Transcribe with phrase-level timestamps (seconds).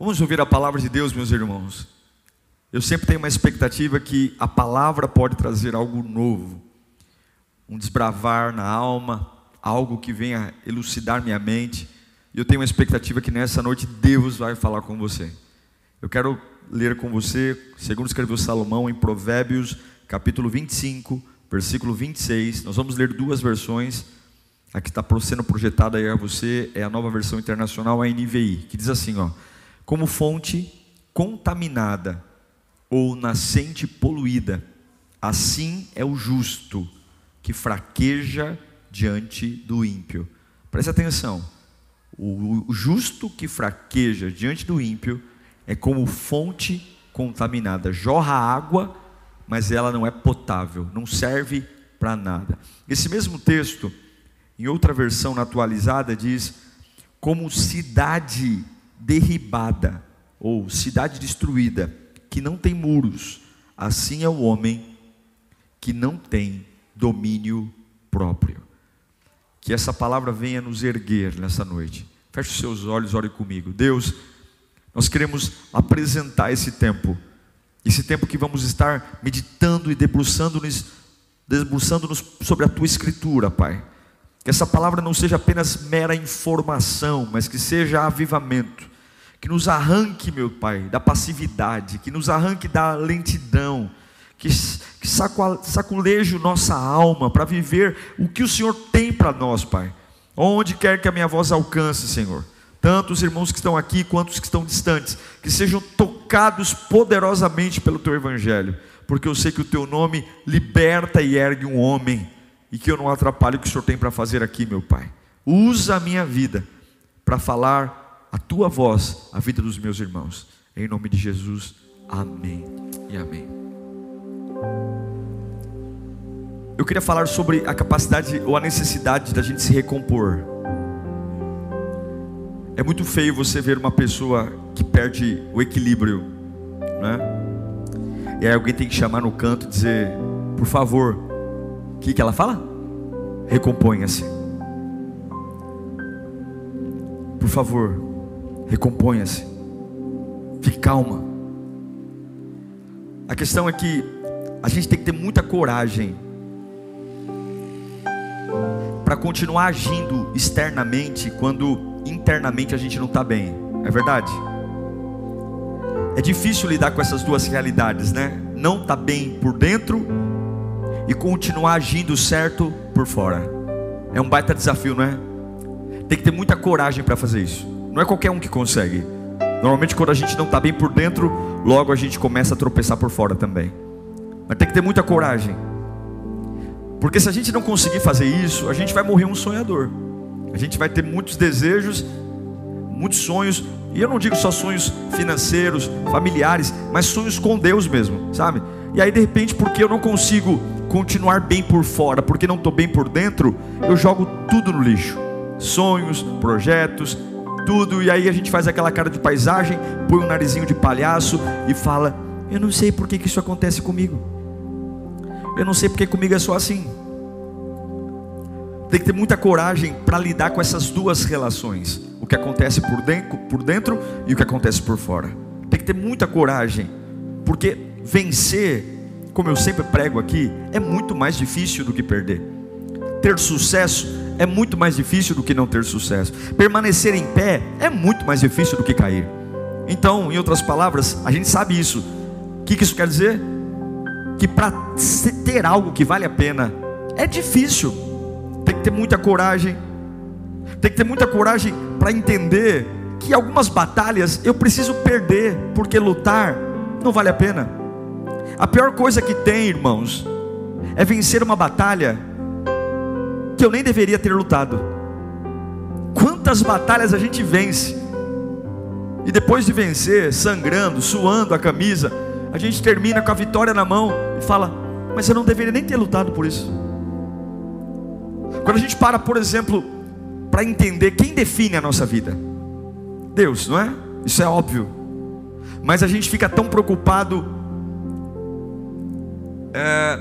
[0.00, 1.88] Vamos ouvir a palavra de Deus, meus irmãos.
[2.72, 6.62] Eu sempre tenho uma expectativa que a palavra pode trazer algo novo,
[7.68, 9.28] um desbravar na alma,
[9.60, 11.88] algo que venha elucidar minha mente.
[12.32, 15.32] E eu tenho uma expectativa que nessa noite Deus vai falar com você.
[16.00, 16.40] Eu quero
[16.70, 21.20] ler com você, segundo escreveu Salomão em Provérbios, capítulo 25,
[21.50, 22.62] versículo 26.
[22.62, 24.04] Nós vamos ler duas versões.
[24.72, 28.66] A que está sendo projetada aí a você é a nova versão internacional, a NVI,
[28.68, 29.30] que diz assim, ó
[29.88, 30.70] como fonte
[31.14, 32.22] contaminada
[32.90, 34.62] ou nascente poluída.
[35.20, 36.86] Assim é o justo
[37.40, 38.58] que fraqueja
[38.90, 40.28] diante do ímpio.
[40.70, 41.42] Preste atenção.
[42.18, 45.22] O justo que fraqueja diante do ímpio
[45.66, 47.90] é como fonte contaminada.
[47.90, 48.94] Jorra água,
[49.46, 51.66] mas ela não é potável, não serve
[51.98, 52.58] para nada.
[52.86, 53.90] Esse mesmo texto,
[54.58, 56.56] em outra versão atualizada, diz:
[57.18, 58.62] como cidade
[59.00, 60.04] derribada
[60.38, 61.94] ou cidade destruída,
[62.30, 63.40] que não tem muros,
[63.76, 64.96] assim é o homem
[65.80, 67.72] que não tem domínio
[68.10, 68.62] próprio.
[69.60, 72.06] Que essa palavra venha nos erguer nessa noite.
[72.32, 73.72] Feche os seus olhos, ore comigo.
[73.72, 74.14] Deus,
[74.94, 77.16] nós queremos apresentar esse tempo,
[77.84, 80.98] esse tempo que vamos estar meditando e debruçando-nos
[81.48, 83.82] debruçando sobre a tua escritura, Pai.
[84.48, 88.88] Que essa palavra não seja apenas mera informação, mas que seja avivamento.
[89.38, 93.90] Que nos arranque, meu Pai, da passividade, que nos arranque da lentidão,
[94.38, 99.92] que, que saculeje nossa alma para viver o que o Senhor tem para nós, Pai.
[100.34, 102.42] Onde quer que a minha voz alcance, Senhor,
[102.80, 107.82] tanto os irmãos que estão aqui quanto os que estão distantes, que sejam tocados poderosamente
[107.82, 108.74] pelo Teu Evangelho,
[109.06, 112.37] porque eu sei que o Teu nome liberta e ergue um homem,
[112.70, 115.10] e que eu não atrapalhe o que o Senhor tem para fazer aqui, meu Pai.
[115.44, 116.64] Usa a minha vida
[117.24, 120.46] para falar a tua voz, a vida dos meus irmãos.
[120.76, 121.74] Em nome de Jesus,
[122.08, 122.64] amém
[123.08, 123.48] e amém.
[126.76, 130.44] Eu queria falar sobre a capacidade ou a necessidade da gente se recompor.
[132.76, 136.22] É muito feio você ver uma pessoa que perde o equilíbrio,
[137.00, 137.18] né?
[138.40, 140.12] E aí alguém tem que chamar no canto e dizer,
[140.56, 141.27] por favor,
[141.98, 142.62] o que, que ela fala?
[143.48, 144.24] Recomponha-se.
[147.40, 148.00] Por favor,
[148.68, 149.44] recomponha-se,
[150.62, 151.24] fique calma.
[153.26, 154.04] A questão é que
[154.62, 156.14] a gente tem que ter muita coragem
[159.04, 163.52] para continuar agindo externamente quando internamente a gente não está bem,
[163.84, 164.30] é verdade?
[166.16, 168.40] É difícil lidar com essas duas realidades, né?
[168.54, 170.27] Não está bem por dentro
[171.08, 173.50] e continuar agindo certo por fora.
[174.12, 175.18] É um baita desafio, não é?
[176.06, 177.66] Tem que ter muita coragem para fazer isso.
[177.92, 179.02] Não é qualquer um que consegue.
[179.62, 181.32] Normalmente, quando a gente não está bem por dentro,
[181.64, 183.72] logo a gente começa a tropeçar por fora também.
[184.46, 185.56] Mas tem que ter muita coragem.
[187.00, 189.88] Porque se a gente não conseguir fazer isso, a gente vai morrer um sonhador.
[190.52, 192.04] A gente vai ter muitos desejos,
[192.88, 193.64] muitos sonhos,
[193.94, 198.62] e eu não digo só sonhos financeiros, familiares, mas sonhos com Deus mesmo, sabe?
[198.94, 202.72] E aí de repente, porque eu não consigo continuar bem por fora, porque não estou
[202.72, 205.18] bem por dentro, eu jogo tudo no lixo.
[205.58, 207.16] Sonhos, projetos,
[207.66, 209.78] tudo, e aí a gente faz aquela cara de paisagem,
[210.08, 212.16] põe um narizinho de palhaço e fala:
[212.50, 214.18] Eu não sei por que, que isso acontece comigo.
[215.58, 216.86] Eu não sei porque comigo é só assim.
[218.88, 223.02] Tem que ter muita coragem para lidar com essas duas relações: o que acontece por
[223.02, 225.28] dentro, por dentro e o que acontece por fora.
[225.68, 226.90] Tem que ter muita coragem,
[227.44, 228.97] porque vencer,
[229.38, 232.42] como eu sempre prego aqui, é muito mais difícil do que perder.
[233.22, 234.04] Ter sucesso
[234.36, 236.32] é muito mais difícil do que não ter sucesso.
[236.56, 239.24] Permanecer em pé é muito mais difícil do que cair.
[239.86, 242.00] Então, em outras palavras, a gente sabe isso.
[242.62, 243.40] O que, isso quer dizer?
[244.40, 244.72] Que para
[245.44, 246.72] ter algo que vale a pena
[247.16, 247.94] é difícil.
[248.64, 249.76] Tem que ter muita coragem.
[250.80, 252.88] Tem que ter muita coragem para entender
[253.20, 256.56] que algumas batalhas eu preciso perder, porque lutar
[257.04, 257.78] não vale a pena.
[258.58, 260.26] A pior coisa que tem, irmãos,
[260.96, 262.18] é vencer uma batalha
[263.56, 264.80] que eu nem deveria ter lutado.
[266.12, 267.96] Quantas batalhas a gente vence,
[269.24, 272.10] e depois de vencer, sangrando, suando a camisa,
[272.52, 274.72] a gente termina com a vitória na mão e fala:
[275.14, 276.72] Mas eu não deveria nem ter lutado por isso.
[278.64, 279.84] Quando a gente para, por exemplo,
[280.50, 282.36] para entender quem define a nossa vida,
[283.34, 283.92] Deus, não é?
[284.24, 284.88] Isso é óbvio.
[285.82, 287.57] Mas a gente fica tão preocupado
[289.74, 290.18] é,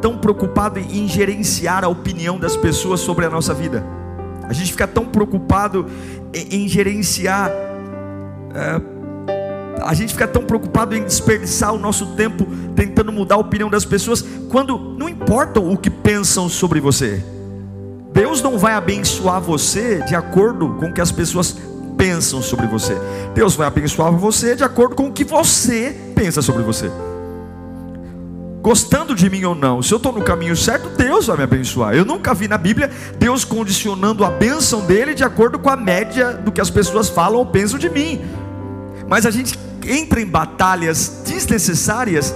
[0.00, 3.84] tão preocupado em gerenciar a opinião das pessoas sobre a nossa vida.
[4.44, 5.86] A gente fica tão preocupado
[6.34, 7.50] em, gerenciar
[8.54, 8.80] é,
[9.84, 12.46] a gente fica tão preocupado em desperdiçar o nosso tempo
[12.76, 17.22] tentando mudar a opinião das pessoas, quando não importa o que pensam sobre você.
[18.12, 21.56] Deus não vai abençoar você de acordo com o que as pessoas
[21.96, 22.96] pensam sobre você.
[23.34, 26.90] Deus vai abençoar você de acordo com o que você pensa sobre você.
[28.62, 31.94] Gostando de mim ou não, se eu estou no caminho certo, Deus vai me abençoar.
[31.94, 32.88] Eu nunca vi na Bíblia
[33.18, 37.40] Deus condicionando a bênção dele de acordo com a média do que as pessoas falam
[37.40, 38.20] ou pensam de mim.
[39.08, 42.32] Mas a gente entra em batalhas desnecessárias,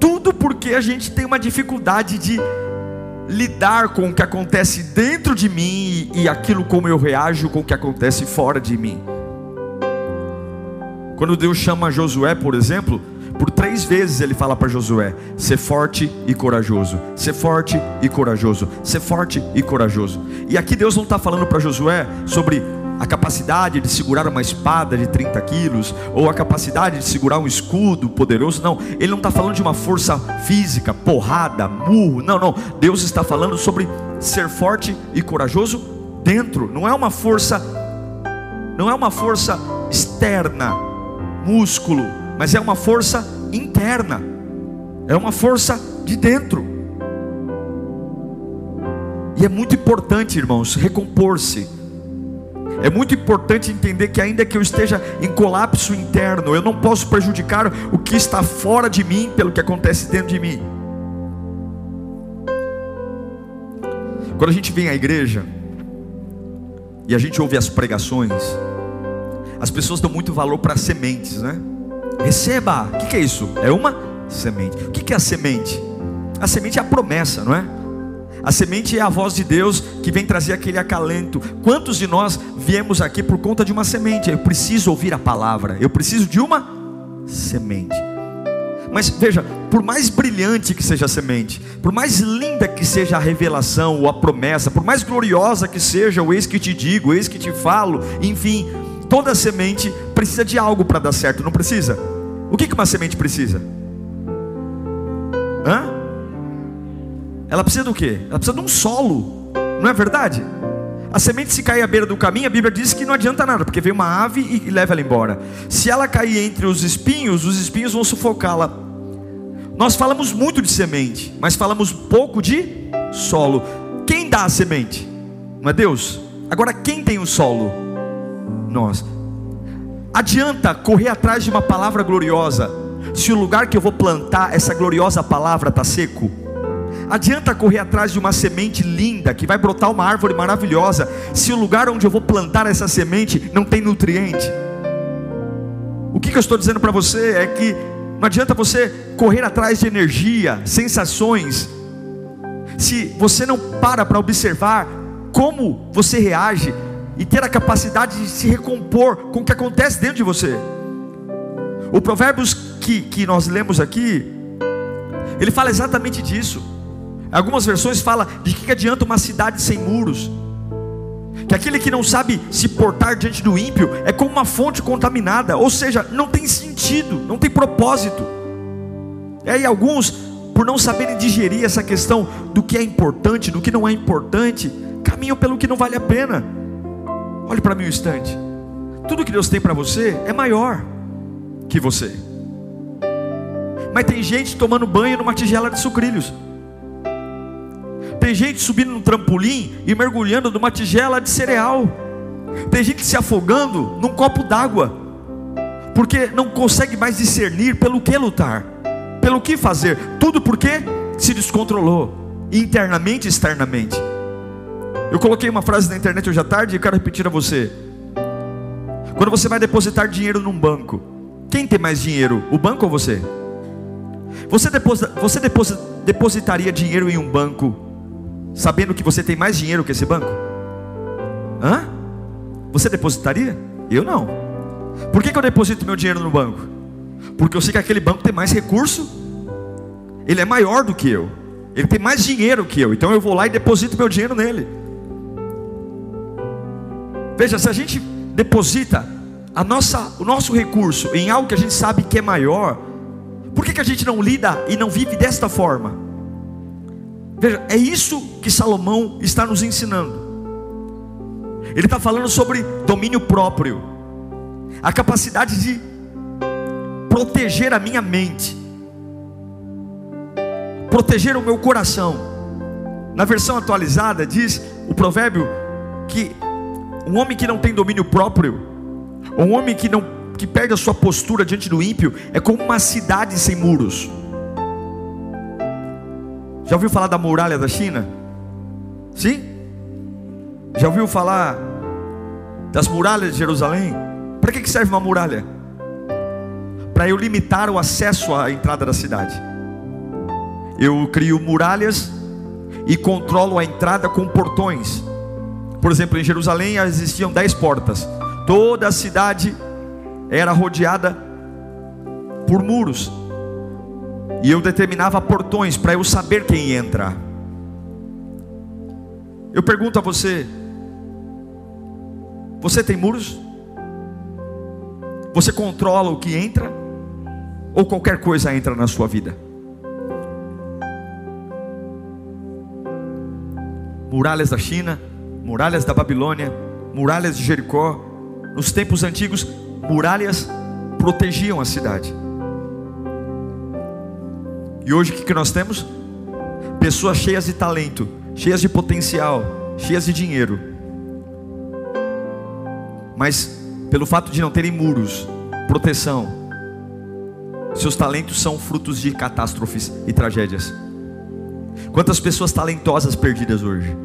[0.00, 2.40] tudo porque a gente tem uma dificuldade de
[3.28, 7.64] lidar com o que acontece dentro de mim e aquilo como eu reajo com o
[7.64, 9.02] que acontece fora de mim.
[11.18, 16.10] Quando Deus chama Josué, por exemplo, por três vezes ele fala para Josué: ser forte
[16.26, 20.20] e corajoso, ser forte e corajoso, ser forte e corajoso.
[20.48, 22.62] E aqui Deus não está falando para Josué sobre
[23.02, 27.48] a capacidade de segurar uma espada de 30 quilos, ou a capacidade de segurar um
[27.48, 32.54] escudo poderoso, não, ele não está falando de uma força física, porrada, murro, não, não,
[32.78, 33.88] Deus está falando sobre
[34.20, 35.82] ser forte e corajoso
[36.22, 37.60] dentro, não é uma força,
[38.78, 39.58] não é uma força
[39.90, 40.72] externa,
[41.44, 42.04] músculo,
[42.42, 44.20] mas é uma força interna,
[45.06, 46.66] é uma força de dentro.
[49.36, 51.68] E é muito importante, irmãos, recompor-se
[52.82, 57.06] é muito importante entender que, ainda que eu esteja em colapso interno, eu não posso
[57.06, 60.60] prejudicar o que está fora de mim pelo que acontece dentro de mim.
[64.36, 65.44] Quando a gente vem à igreja
[67.06, 68.32] e a gente ouve as pregações,
[69.60, 71.56] as pessoas dão muito valor para sementes, né?
[72.18, 73.48] Receba, o que, é isso?
[73.62, 73.96] É uma
[74.28, 74.76] semente.
[74.84, 75.80] O que é a semente?
[76.40, 77.64] A semente é a promessa, não é?
[78.42, 81.40] A semente é a voz de Deus que vem trazer aquele acalento.
[81.62, 84.30] Quantos de nós viemos aqui por conta de uma semente?
[84.30, 86.68] Eu preciso ouvir a palavra, eu preciso de uma
[87.26, 87.94] semente.
[88.92, 93.20] Mas veja, por mais brilhante que seja a semente, por mais linda que seja a
[93.20, 97.14] revelação ou a promessa, por mais gloriosa que seja o eis que te digo, o
[97.14, 98.68] eis que te falo, enfim,
[99.12, 101.98] toda semente precisa de algo para dar certo, não precisa?
[102.50, 103.60] O que uma semente precisa?
[105.66, 105.84] Hã?
[107.46, 108.20] Ela precisa do quê?
[108.30, 110.42] Ela precisa de um solo, não é verdade?
[111.12, 113.66] A semente se cair à beira do caminho, a Bíblia diz que não adianta nada,
[113.66, 115.38] porque vem uma ave e leva ela embora.
[115.68, 118.74] Se ela cair entre os espinhos, os espinhos vão sufocá-la.
[119.76, 123.62] Nós falamos muito de semente, mas falamos pouco de solo.
[124.06, 125.06] Quem dá a semente?
[125.60, 126.18] Não é Deus?
[126.50, 127.91] Agora quem tem o solo?
[128.68, 129.04] Nós.
[130.14, 132.70] Adianta correr atrás de uma palavra gloriosa,
[133.14, 136.30] se o lugar que eu vou plantar essa gloriosa palavra está seco?
[137.08, 141.56] Adianta correr atrás de uma semente linda que vai brotar uma árvore maravilhosa, se o
[141.56, 144.50] lugar onde eu vou plantar essa semente não tem nutriente.
[146.14, 147.74] O que, que eu estou dizendo para você é que
[148.18, 151.68] não adianta você correr atrás de energia, sensações,
[152.78, 154.86] se você não para para observar
[155.32, 156.72] como você reage
[157.16, 160.56] e ter a capacidade de se recompor com o que acontece dentro de você.
[161.92, 164.26] O Provérbios que, que nós lemos aqui,
[165.38, 166.62] ele fala exatamente disso.
[167.30, 170.30] Algumas versões falam de que adianta uma cidade sem muros.
[171.48, 175.56] Que aquele que não sabe se portar diante do ímpio é como uma fonte contaminada,
[175.56, 178.22] ou seja, não tem sentido, não tem propósito.
[179.44, 180.10] E aí alguns,
[180.54, 184.70] por não saberem digerir essa questão do que é importante, do que não é importante,
[185.02, 186.61] caminham pelo que não vale a pena.
[187.48, 188.36] Olhe para mim um instante.
[189.08, 190.84] Tudo que Deus tem para você é maior
[191.68, 192.14] que você.
[193.92, 196.32] Mas tem gente tomando banho numa tigela de sucrilhos.
[198.20, 201.86] Tem gente subindo no trampolim e mergulhando numa tigela de cereal.
[202.70, 204.96] Tem gente se afogando num copo d'água,
[205.94, 208.64] porque não consegue mais discernir pelo que lutar,
[209.20, 210.82] pelo que fazer, tudo porque
[211.18, 213.96] se descontrolou, internamente e externamente.
[215.12, 217.70] Eu coloquei uma frase na internet hoje à tarde e quero repetir a você.
[219.14, 221.02] Quando você vai depositar dinheiro num banco,
[221.50, 223.20] quem tem mais dinheiro, o banco ou você?
[224.48, 227.76] Você, deposita, você deposita, depositaria dinheiro em um banco
[228.54, 230.28] sabendo que você tem mais dinheiro que esse banco?
[231.62, 231.84] Hã?
[232.72, 233.54] Você depositaria?
[233.90, 234.26] Eu não.
[235.12, 236.60] Por que, que eu deposito meu dinheiro no banco?
[237.36, 239.06] Porque eu sei que aquele banco tem mais recurso,
[240.26, 241.28] ele é maior do que eu,
[241.76, 244.80] ele tem mais dinheiro que eu, então eu vou lá e deposito meu dinheiro nele.
[247.36, 249.06] Veja, se a gente deposita
[249.54, 252.78] a nossa, o nosso recurso em algo que a gente sabe que é maior,
[253.54, 255.94] por que, que a gente não lida e não vive desta forma?
[257.38, 260.22] Veja, é isso que Salomão está nos ensinando.
[261.74, 263.90] Ele está falando sobre domínio próprio.
[264.82, 265.80] a capacidade de
[267.08, 268.56] proteger a minha mente,
[270.90, 272.16] proteger o meu coração.
[273.14, 275.46] Na versão atualizada diz o provérbio
[276.08, 276.34] que
[277.06, 278.60] um homem que não tem domínio próprio,
[279.36, 282.78] um homem que não que perde a sua postura diante do ímpio, é como uma
[282.78, 284.10] cidade sem muros.
[286.64, 288.08] Já ouviu falar da muralha da China?
[289.14, 289.44] Sim?
[290.76, 291.56] Já ouviu falar
[292.72, 293.94] das muralhas de Jerusalém?
[294.40, 295.44] Para que serve uma muralha?
[296.94, 299.34] Para eu limitar o acesso à entrada da cidade.
[300.78, 302.10] Eu crio muralhas
[302.86, 305.04] e controlo a entrada com portões.
[305.82, 308.08] Por exemplo, em Jerusalém existiam dez portas.
[308.46, 309.52] Toda a cidade
[310.30, 311.16] era rodeada
[312.46, 313.10] por muros.
[314.44, 317.16] E eu determinava portões para eu saber quem ia entrar.
[319.52, 320.46] Eu pergunto a você:
[322.60, 323.36] você tem muros?
[325.34, 326.70] Você controla o que entra?
[327.74, 329.36] Ou qualquer coisa entra na sua vida?
[334.10, 335.00] Muralhas da China,
[335.42, 336.52] muralhas da Babilônia,
[336.94, 338.00] muralhas de Jericó,
[338.54, 339.46] nos tempos antigos,
[339.88, 340.48] muralhas
[340.98, 342.14] protegiam a cidade.
[344.84, 345.86] E hoje o que nós temos?
[346.78, 349.44] Pessoas cheias de talento, cheias de potencial,
[349.76, 350.58] cheias de dinheiro,
[353.16, 353.58] mas
[353.90, 355.28] pelo fato de não terem muros,
[355.68, 356.28] proteção,
[357.74, 360.74] seus talentos são frutos de catástrofes e tragédias.
[361.92, 363.96] Quantas pessoas talentosas perdidas hoje?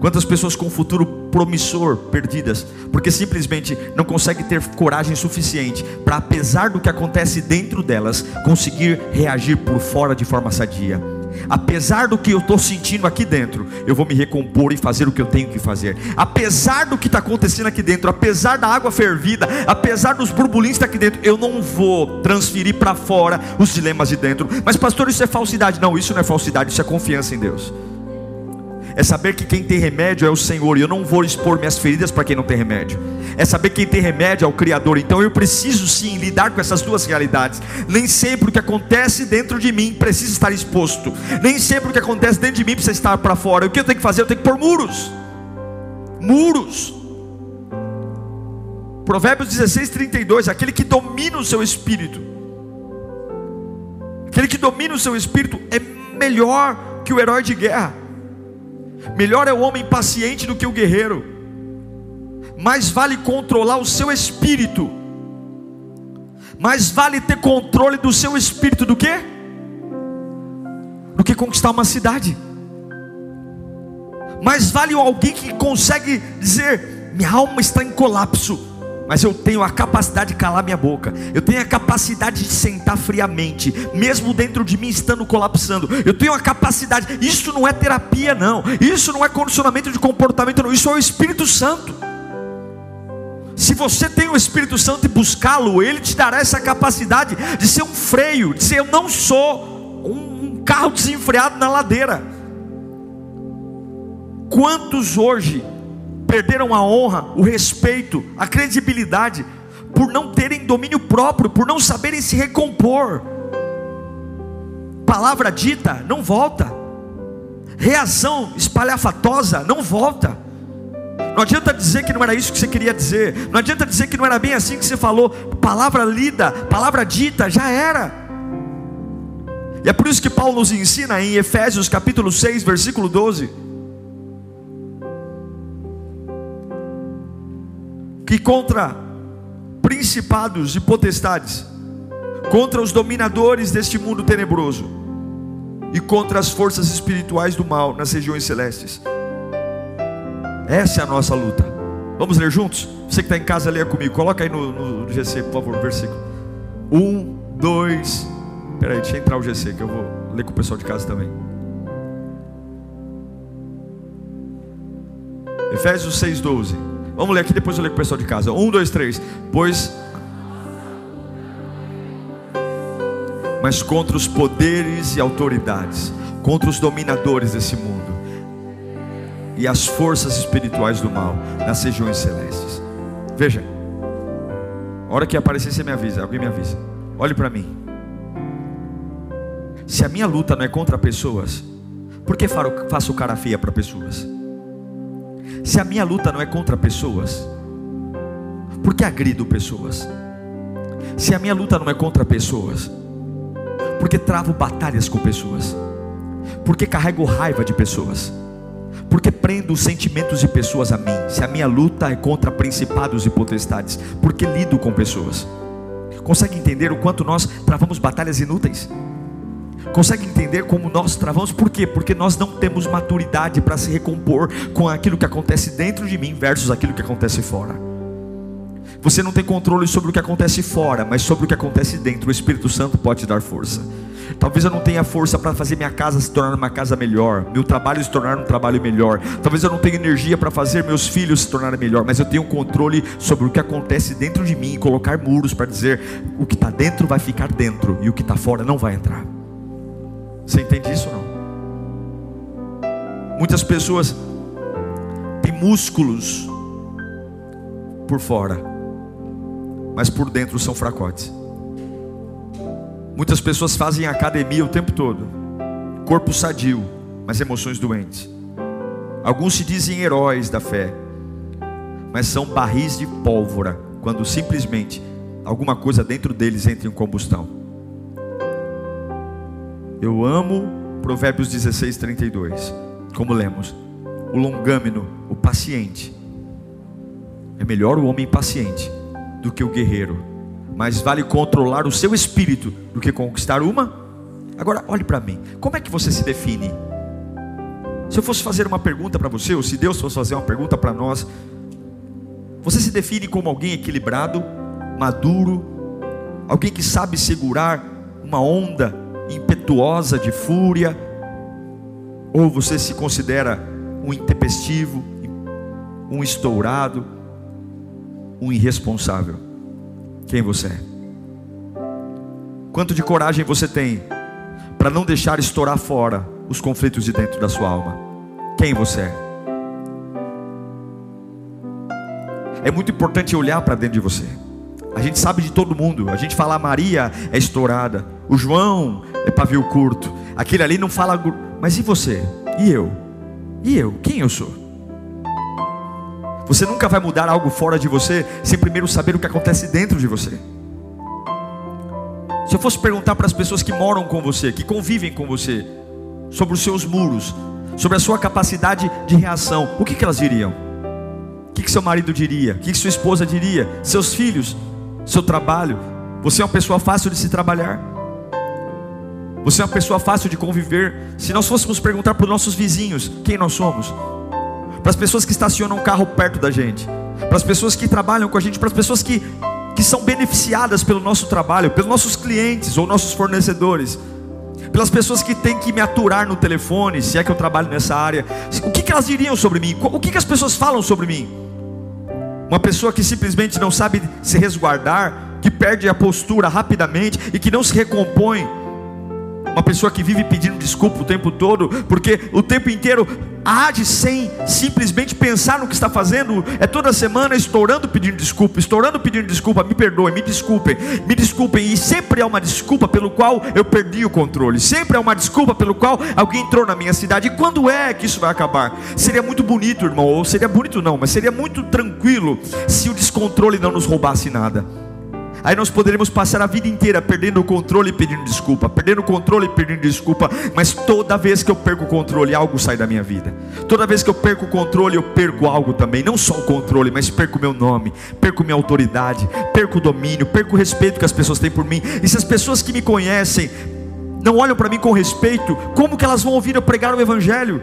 [0.00, 6.70] Quantas pessoas com futuro promissor perdidas, porque simplesmente não conseguem ter coragem suficiente para, apesar
[6.70, 11.00] do que acontece dentro delas, conseguir reagir por fora de forma sadia
[11.48, 15.12] apesar do que eu estou sentindo aqui dentro, eu vou me recompor e fazer o
[15.12, 15.96] que eu tenho que fazer.
[16.16, 20.84] Apesar do que está acontecendo aqui dentro, apesar da água fervida, apesar dos burburinhos que
[20.84, 24.48] está aqui dentro, eu não vou transferir para fora os dilemas de dentro.
[24.64, 25.80] Mas, pastor, isso é falsidade.
[25.80, 27.72] Não, isso não é falsidade, isso é confiança em Deus
[28.96, 31.76] é saber que quem tem remédio é o Senhor, e eu não vou expor minhas
[31.76, 32.98] feridas para quem não tem remédio.
[33.36, 34.96] É saber que quem tem remédio é o Criador.
[34.96, 37.60] Então eu preciso sim lidar com essas duas realidades.
[37.86, 41.12] Nem sempre o que acontece dentro de mim precisa estar exposto.
[41.42, 43.66] Nem sempre o que acontece dentro de mim precisa estar para fora.
[43.66, 44.22] O que eu tenho que fazer?
[44.22, 45.12] Eu tenho que pôr muros.
[46.18, 46.94] Muros.
[49.04, 50.48] Provérbios 16, 32.
[50.48, 52.18] Aquele que domina o seu espírito.
[54.28, 55.78] Aquele que domina o seu espírito é
[56.18, 58.05] melhor que o herói de guerra.
[59.14, 61.24] Melhor é o homem paciente do que o guerreiro.
[62.58, 64.90] Mais vale controlar o seu espírito.
[66.58, 69.12] Mais vale ter controle do seu espírito do que?
[71.14, 72.36] Do que conquistar uma cidade.
[74.42, 78.75] Mais vale alguém que consegue dizer: minha alma está em colapso
[79.08, 82.96] mas eu tenho a capacidade de calar minha boca, eu tenho a capacidade de sentar
[82.96, 88.34] friamente, mesmo dentro de mim estando colapsando, eu tenho a capacidade, isso não é terapia,
[88.34, 91.94] não, isso não é condicionamento de comportamento, não, isso é o Espírito Santo.
[93.54, 97.82] Se você tem o Espírito Santo e buscá-lo, ele te dará essa capacidade de ser
[97.82, 102.22] um freio, de dizer: Eu não sou um carro desenfreado na ladeira.
[104.50, 105.64] Quantos hoje
[106.26, 109.44] perderam a honra, o respeito, a credibilidade,
[109.94, 113.22] por não terem domínio próprio, por não saberem se recompor.
[115.06, 116.70] Palavra dita não volta,
[117.78, 120.36] reação espalhafatosa não volta.
[121.34, 124.16] Não adianta dizer que não era isso que você queria dizer, não adianta dizer que
[124.16, 125.30] não era bem assim que você falou.
[125.30, 128.12] Palavra lida, palavra dita, já era.
[129.84, 133.65] E é por isso que Paulo nos ensina em Efésios capítulo 6, versículo 12
[138.26, 138.96] que contra
[139.80, 141.64] principados e potestades,
[142.50, 144.84] contra os dominadores deste mundo tenebroso
[145.92, 149.00] e contra as forças espirituais do mal nas regiões celestes.
[150.68, 151.64] Essa é a nossa luta.
[152.18, 152.88] Vamos ler juntos?
[153.08, 154.12] Você que está em casa, leia comigo.
[154.12, 156.18] Coloca aí no, no GC, por favor, versículo.
[156.90, 158.26] Um, dois.
[158.80, 160.04] Peraí, deixa eu entrar o GC que eu vou
[160.34, 161.30] ler com o pessoal de casa também.
[165.72, 166.95] Efésios 6,12.
[167.16, 168.52] Vamos ler aqui, depois eu ler com o pessoal de casa.
[168.52, 169.20] Um, dois, três.
[169.50, 169.96] Pois.
[173.62, 178.14] Mas contra os poderes e autoridades, contra os dominadores desse mundo,
[179.56, 182.82] e as forças espirituais do mal nas regiões celestes.
[183.36, 183.64] Veja,
[185.08, 186.78] a hora que aparecer, você me avisa, alguém me avisa.
[187.18, 187.76] Olhe para mim.
[189.86, 191.64] Se a minha luta não é contra pessoas,
[192.26, 194.35] por que faço cara feia para pessoas?
[195.66, 197.44] Se a minha luta não é contra pessoas,
[198.84, 200.08] Por que agrido pessoas?
[201.16, 202.88] Se a minha luta não é contra pessoas,
[203.98, 205.76] porque travo batalhas com pessoas,
[206.64, 208.32] porque carrego raiva de pessoas,
[209.10, 211.10] porque prendo os sentimentos de pessoas a mim.
[211.28, 215.48] Se a minha luta é contra principados e potestades, porque lido com pessoas.
[216.22, 218.88] Consegue entender o quanto nós travamos batalhas inúteis?
[219.92, 221.52] Consegue entender como nós travamos?
[221.52, 221.86] Por quê?
[221.86, 226.34] Porque nós não temos maturidade para se recompor com aquilo que acontece dentro de mim
[226.34, 227.74] versus aquilo que acontece fora.
[229.02, 232.28] Você não tem controle sobre o que acontece fora, mas sobre o que acontece dentro.
[232.28, 233.80] O Espírito Santo pode te dar força.
[234.38, 237.62] Talvez eu não tenha força para fazer minha casa se tornar uma casa melhor, meu
[237.62, 239.20] trabalho se tornar um trabalho melhor.
[239.42, 242.44] Talvez eu não tenha energia para fazer meus filhos se tornarem melhor, mas eu tenho
[242.44, 246.00] controle sobre o que acontece dentro de mim e colocar muros para dizer
[246.38, 249.35] o que está dentro vai ficar dentro e o que está fora não vai entrar.
[250.46, 251.36] Você entende isso não?
[253.38, 254.14] Muitas pessoas
[255.42, 256.48] têm músculos
[258.06, 258.58] por fora,
[259.94, 261.32] mas por dentro são fracotes.
[263.16, 265.26] Muitas pessoas fazem academia o tempo todo,
[266.06, 266.82] corpo sadio,
[267.26, 268.28] mas emoções doentes.
[269.24, 270.94] Alguns se dizem heróis da fé,
[272.12, 275.02] mas são barris de pólvora quando simplesmente
[275.44, 277.65] alguma coisa dentro deles entra em combustão.
[280.00, 282.74] Eu amo Provérbios 16, 32,
[283.14, 283.74] como lemos:
[284.32, 286.14] o longâmino, o paciente.
[287.58, 288.90] É melhor o homem paciente
[289.42, 290.36] do que o guerreiro
[290.76, 293.90] mas vale controlar o seu espírito do que conquistar uma.
[294.58, 296.70] Agora, olhe para mim, como é que você se define?
[298.10, 300.76] Se eu fosse fazer uma pergunta para você, ou se Deus fosse fazer uma pergunta
[300.76, 301.26] para nós,
[302.62, 304.44] você se define como alguém equilibrado,
[304.98, 305.64] maduro,
[306.46, 307.82] alguém que sabe segurar
[308.22, 308.94] uma onda
[309.30, 310.96] impetuosa de fúria,
[312.32, 313.58] ou você se considera
[314.04, 315.02] um intempestivo,
[316.10, 317.04] um estourado,
[318.40, 319.46] um irresponsável?
[320.26, 320.80] quem você é.
[322.72, 324.02] Quanto de coragem você tem
[324.76, 327.96] para não deixar estourar fora os conflitos de dentro da sua alma?
[328.58, 329.14] Quem você é?
[332.64, 334.24] É muito importante olhar para dentro de você.
[334.94, 336.10] A gente sabe de todo mundo.
[336.10, 340.88] A gente fala a Maria é estourada, o João é pavio curto, aquele ali não
[340.88, 341.20] fala.
[341.60, 342.22] Mas e você?
[342.60, 342.92] E eu?
[343.64, 343.94] E eu?
[344.00, 344.54] Quem eu sou?
[346.46, 349.98] Você nunca vai mudar algo fora de você sem primeiro saber o que acontece dentro
[349.98, 350.38] de você.
[352.46, 355.66] Se eu fosse perguntar para as pessoas que moram com você, que convivem com você,
[356.30, 357.34] sobre os seus muros,
[357.76, 360.54] sobre a sua capacidade de reação, o que, que elas diriam?
[361.50, 362.52] O que, que seu marido diria?
[362.52, 363.68] O que, que sua esposa diria?
[363.82, 364.56] Seus filhos?
[365.04, 365.80] Seu trabalho?
[366.22, 367.95] Você é uma pessoa fácil de se trabalhar?
[369.46, 370.92] Você é uma pessoa fácil de conviver?
[371.16, 373.94] Se nós fôssemos perguntar para os nossos vizinhos quem nós somos,
[374.82, 376.84] para as pessoas que estacionam um carro perto da gente,
[377.28, 379.22] para as pessoas que trabalham com a gente, para as pessoas que,
[379.76, 383.96] que são beneficiadas pelo nosso trabalho, pelos nossos clientes ou nossos fornecedores,
[384.72, 387.94] pelas pessoas que têm que me aturar no telefone, se é que eu trabalho nessa
[387.94, 388.26] área,
[388.64, 389.76] o que, que elas diriam sobre mim?
[389.80, 391.28] O que, que as pessoas falam sobre mim?
[392.48, 397.52] Uma pessoa que simplesmente não sabe se resguardar, que perde a postura rapidamente e que
[397.52, 398.65] não se recompõe
[399.56, 403.08] uma pessoa que vive pedindo desculpa o tempo todo, porque o tempo inteiro
[403.42, 409.00] age sem simplesmente pensar no que está fazendo, é toda semana estourando pedindo desculpa, estourando
[409.00, 413.42] pedindo desculpa, me perdoem, me desculpem, me desculpem, e sempre é uma desculpa pelo qual
[413.54, 417.28] eu perdi o controle, sempre é uma desculpa pelo qual alguém entrou na minha cidade.
[417.28, 418.78] E quando é que isso vai acabar?
[418.94, 422.38] Seria muito bonito, irmão, ou seria bonito não, mas seria muito tranquilo
[422.68, 424.85] se o descontrole não nos roubasse nada.
[425.44, 429.04] Aí nós poderíamos passar a vida inteira perdendo o controle e pedindo desculpa, perdendo o
[429.04, 432.86] controle e pedindo desculpa, mas toda vez que eu perco o controle, algo sai da
[432.86, 433.32] minha vida.
[433.68, 436.90] Toda vez que eu perco o controle, eu perco algo também, não só o controle,
[436.90, 441.12] mas perco meu nome, perco minha autoridade, perco o domínio, perco o respeito que as
[441.12, 441.80] pessoas têm por mim.
[442.02, 443.50] E se as pessoas que me conhecem
[444.22, 447.62] não olham para mim com respeito, como que elas vão ouvir eu pregar o evangelho?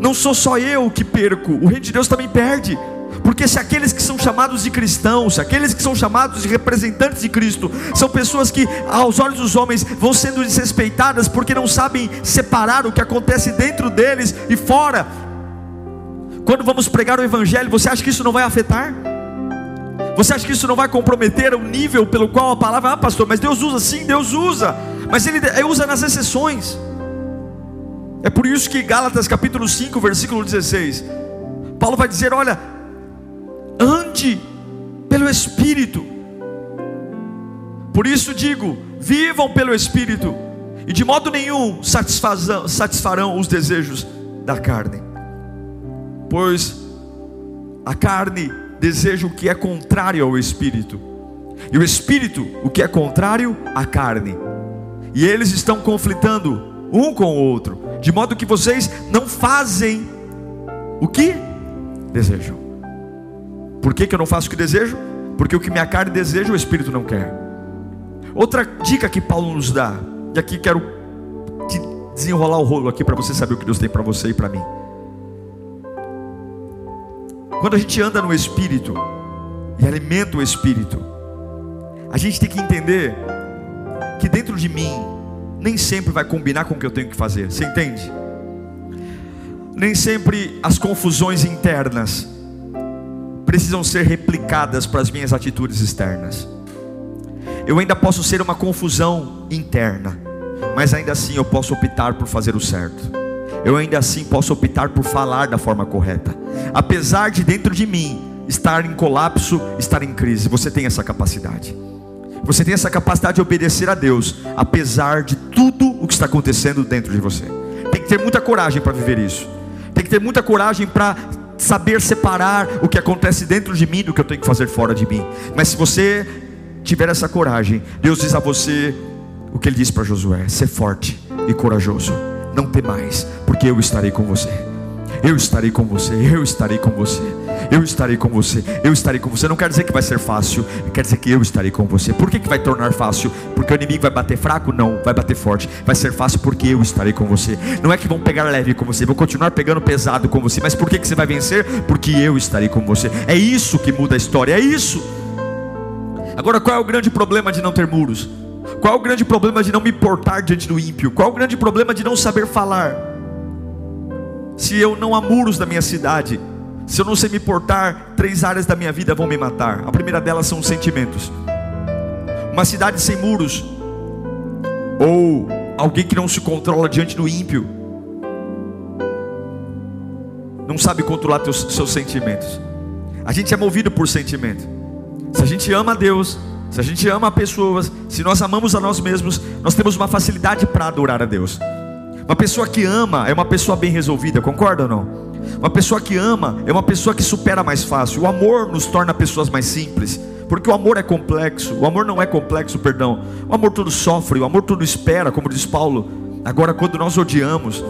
[0.00, 2.78] Não sou só eu que perco, o reino de Deus também perde.
[3.22, 7.22] Porque se aqueles que são chamados de cristãos, se aqueles que são chamados de representantes
[7.22, 12.10] de Cristo, são pessoas que aos olhos dos homens vão sendo desrespeitadas porque não sabem
[12.22, 15.06] separar o que acontece dentro deles e fora.
[16.44, 18.94] Quando vamos pregar o evangelho, você acha que isso não vai afetar?
[20.16, 23.26] Você acha que isso não vai comprometer o nível pelo qual a palavra, ah, pastor,
[23.26, 24.74] mas Deus usa sim, Deus usa,
[25.10, 26.76] mas Ele usa nas exceções.
[28.22, 31.04] É por isso que Gálatas capítulo 5, versículo 16,
[31.78, 32.58] Paulo vai dizer: olha,
[33.78, 34.40] ande
[35.08, 36.04] pelo Espírito.
[37.92, 40.34] Por isso digo: vivam pelo Espírito,
[40.86, 44.06] e de modo nenhum satisfarão os desejos
[44.44, 45.02] da carne,
[46.30, 46.76] pois
[47.84, 51.00] a carne deseja o que é contrário ao espírito,
[51.72, 54.36] e o espírito o que é contrário à carne.
[55.14, 60.08] E eles estão conflitando um com o outro, de modo que vocês não fazem
[61.00, 61.34] o que
[62.12, 62.67] desejam.
[63.82, 64.96] Por que, que eu não faço o que desejo?
[65.36, 67.32] Porque o que minha carne deseja, o espírito não quer.
[68.34, 69.94] Outra dica que Paulo nos dá,
[70.34, 70.98] e aqui quero
[72.14, 74.48] desenrolar o rolo aqui para você saber o que Deus tem para você e para
[74.48, 74.60] mim.
[77.60, 78.94] Quando a gente anda no espírito
[79.78, 81.00] e alimenta o espírito,
[82.10, 83.14] a gente tem que entender
[84.20, 84.90] que dentro de mim
[85.60, 87.50] nem sempre vai combinar com o que eu tenho que fazer.
[87.50, 88.10] Você entende?
[89.74, 92.28] Nem sempre as confusões internas
[93.48, 96.46] precisam ser replicadas para as minhas atitudes externas.
[97.66, 100.18] Eu ainda posso ser uma confusão interna,
[100.76, 103.10] mas ainda assim eu posso optar por fazer o certo.
[103.64, 106.36] Eu ainda assim posso optar por falar da forma correta,
[106.74, 110.46] apesar de dentro de mim estar em colapso, estar em crise.
[110.50, 111.74] Você tem essa capacidade.
[112.44, 116.84] Você tem essa capacidade de obedecer a Deus, apesar de tudo o que está acontecendo
[116.84, 117.46] dentro de você.
[117.90, 119.48] Tem que ter muita coragem para viver isso.
[119.94, 121.16] Tem que ter muita coragem para
[121.58, 124.94] saber separar o que acontece dentro de mim do que eu tenho que fazer fora
[124.94, 125.24] de mim.
[125.54, 126.26] Mas se você
[126.82, 128.94] tiver essa coragem, Deus diz a você
[129.52, 132.14] o que ele disse para Josué: ser forte e corajoso,
[132.54, 134.50] não temais, porque eu estarei com você.
[135.22, 137.22] Eu estarei com você, eu estarei com você,
[137.70, 139.48] eu estarei com você, eu estarei com você.
[139.48, 142.12] Não quer dizer que vai ser fácil, quer dizer que eu estarei com você.
[142.12, 143.30] Por que, que vai tornar fácil?
[143.54, 144.72] Porque o inimigo vai bater fraco?
[144.72, 145.68] Não, vai bater forte.
[145.84, 147.58] Vai ser fácil porque eu estarei com você.
[147.82, 150.60] Não é que vão pegar leve com você, vão continuar pegando pesado com você.
[150.60, 151.64] Mas por que, que você vai vencer?
[151.82, 153.10] Porque eu estarei com você.
[153.26, 155.02] É isso que muda a história, é isso.
[156.36, 158.28] Agora, qual é o grande problema de não ter muros?
[158.80, 161.10] Qual é o grande problema de não me portar diante do ímpio?
[161.10, 162.94] Qual é o grande problema de não saber falar?
[164.56, 166.38] Se eu não há muros da minha cidade,
[166.88, 169.84] se eu não sei me portar, três áreas da minha vida vão me matar.
[169.86, 171.30] A primeira delas são os sentimentos.
[172.50, 173.62] Uma cidade sem muros,
[174.98, 175.46] ou
[175.76, 177.68] alguém que não se controla diante do ímpio,
[180.66, 182.58] não sabe controlar teus, seus sentimentos.
[183.22, 184.66] A gente é movido por sentimento.
[185.34, 186.38] Se a gente ama a Deus,
[186.70, 190.66] se a gente ama pessoas, se nós amamos a nós mesmos, nós temos uma facilidade
[190.66, 191.60] para adorar a Deus.
[192.24, 195.27] Uma pessoa que ama é uma pessoa bem resolvida, concorda ou não?
[195.58, 198.22] Uma pessoa que ama é uma pessoa que supera mais fácil.
[198.22, 201.74] O amor nos torna pessoas mais simples, porque o amor é complexo.
[201.74, 203.22] O amor não é complexo, perdão.
[203.48, 206.08] O amor tudo sofre, o amor tudo espera, como diz Paulo.
[206.44, 207.84] Agora, quando nós odiamos,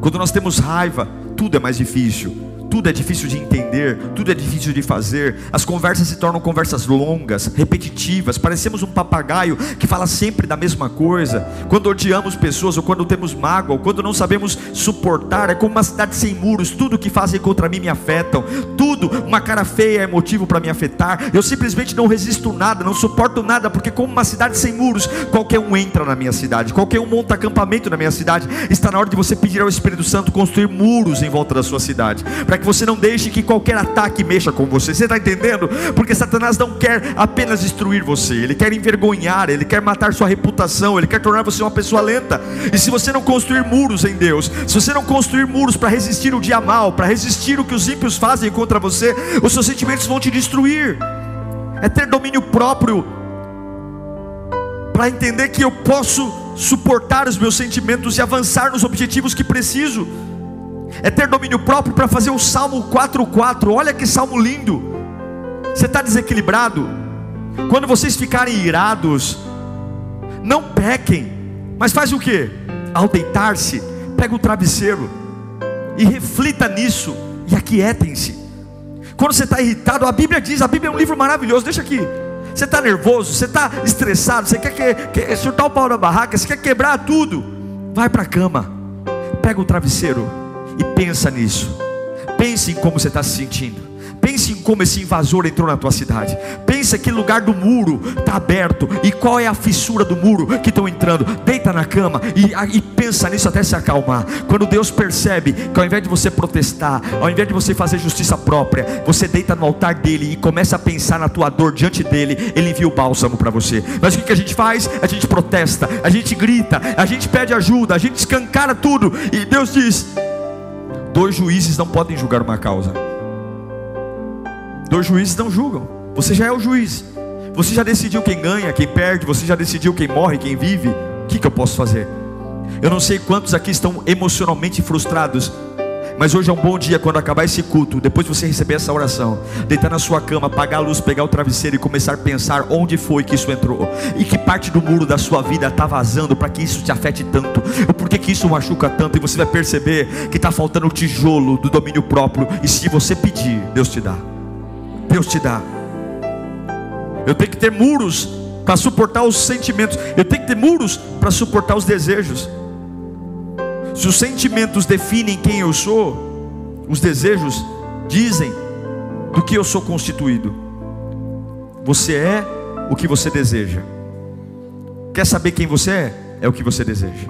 [0.00, 4.34] quando nós temos raiva, tudo é mais difícil tudo é difícil de entender, tudo é
[4.34, 10.06] difícil de fazer, as conversas se tornam conversas longas, repetitivas, parecemos um papagaio que fala
[10.06, 11.40] sempre da mesma coisa.
[11.68, 15.82] Quando odiamos pessoas, ou quando temos mágoa, ou quando não sabemos suportar, é como uma
[15.82, 18.44] cidade sem muros, tudo que fazem contra mim me afetam,
[18.76, 22.94] tudo, uma cara feia é motivo para me afetar, eu simplesmente não resisto nada, não
[22.94, 27.00] suporto nada, porque como uma cidade sem muros, qualquer um entra na minha cidade, qualquer
[27.00, 30.30] um monta acampamento na minha cidade, está na hora de você pedir ao Espírito Santo
[30.30, 34.22] construir muros em volta da sua cidade, para que você não deixe que qualquer ataque
[34.22, 34.94] mexa com você.
[34.94, 35.68] Você está entendendo?
[35.94, 40.96] Porque Satanás não quer apenas destruir você, ele quer envergonhar, ele quer matar sua reputação,
[40.98, 42.40] ele quer tornar você uma pessoa lenta.
[42.72, 46.34] E se você não construir muros em Deus, se você não construir muros para resistir
[46.34, 50.06] o dia mal, para resistir o que os ímpios fazem contra você, os seus sentimentos
[50.06, 50.98] vão te destruir.
[51.82, 53.04] É ter domínio próprio
[54.92, 60.06] para entender que eu posso suportar os meus sentimentos e avançar nos objetivos que preciso
[61.02, 63.72] é ter domínio próprio para fazer o Salmo 4:4.
[63.72, 64.82] Olha que salmo lindo.
[65.74, 66.88] Você está desequilibrado?
[67.68, 69.38] Quando vocês ficarem irados,
[70.42, 71.32] não pequem,
[71.78, 72.50] mas faz o que?
[72.92, 73.82] Ao deitar-se,
[74.16, 75.08] pega o travesseiro
[75.96, 77.14] e reflita nisso
[77.46, 78.38] e aquietem-se.
[79.16, 82.00] Quando você está irritado, a Bíblia diz, a Bíblia é um livro maravilhoso, deixa aqui.
[82.54, 86.36] Você está nervoso, você está estressado, você quer, quer, quer chutar o pau da barraca,
[86.36, 87.44] você quer quebrar tudo.
[87.94, 88.70] Vai para a cama,
[89.42, 90.39] pega o travesseiro
[90.78, 91.70] e pensa nisso.
[92.36, 93.90] Pense em como você está se sentindo.
[94.20, 96.36] Pense em como esse invasor entrou na tua cidade.
[96.66, 100.68] Pense que lugar do muro está aberto e qual é a fissura do muro que
[100.68, 101.24] estão entrando.
[101.44, 104.24] Deita na cama e, e, pensa nisso até se acalmar.
[104.46, 108.36] Quando Deus percebe que ao invés de você protestar, ao invés de você fazer justiça
[108.36, 112.52] própria, você deita no altar dele e começa a pensar na tua dor diante dele,
[112.54, 113.82] ele envia o bálsamo para você.
[114.00, 114.88] Mas o que, que a gente faz?
[115.02, 119.44] A gente protesta, a gente grita, a gente pede ajuda, a gente escancara tudo e
[119.44, 120.06] Deus diz:
[121.12, 122.92] Dois juízes não podem julgar uma causa.
[124.88, 125.88] Dois juízes não julgam.
[126.14, 127.04] Você já é o juiz.
[127.54, 129.26] Você já decidiu quem ganha, quem perde.
[129.26, 130.88] Você já decidiu quem morre, quem vive.
[130.88, 132.06] O que, que eu posso fazer?
[132.80, 135.52] Eu não sei quantos aqui estão emocionalmente frustrados,
[136.20, 138.92] Mas hoje é um bom dia quando acabar esse culto, depois de você receber essa
[138.92, 142.66] oração, deitar na sua cama, apagar a luz, pegar o travesseiro e começar a pensar
[142.68, 146.36] onde foi que isso entrou e que parte do muro da sua vida está vazando
[146.36, 147.62] para que isso te afete tanto,
[147.94, 151.70] por que isso machuca tanto, e você vai perceber que está faltando o tijolo do
[151.70, 154.18] domínio próprio, e se você pedir, Deus te dá.
[155.08, 155.62] Deus te dá.
[157.26, 158.28] Eu tenho que ter muros
[158.66, 162.46] para suportar os sentimentos, eu tenho que ter muros para suportar os desejos.
[164.00, 166.16] Se os sentimentos definem quem eu sou,
[166.88, 167.62] os desejos
[168.08, 168.50] dizem
[169.34, 170.54] do que eu sou constituído.
[171.84, 172.42] Você é
[172.90, 173.82] o que você deseja.
[175.12, 176.38] Quer saber quem você é?
[176.40, 177.28] É o que você deseja.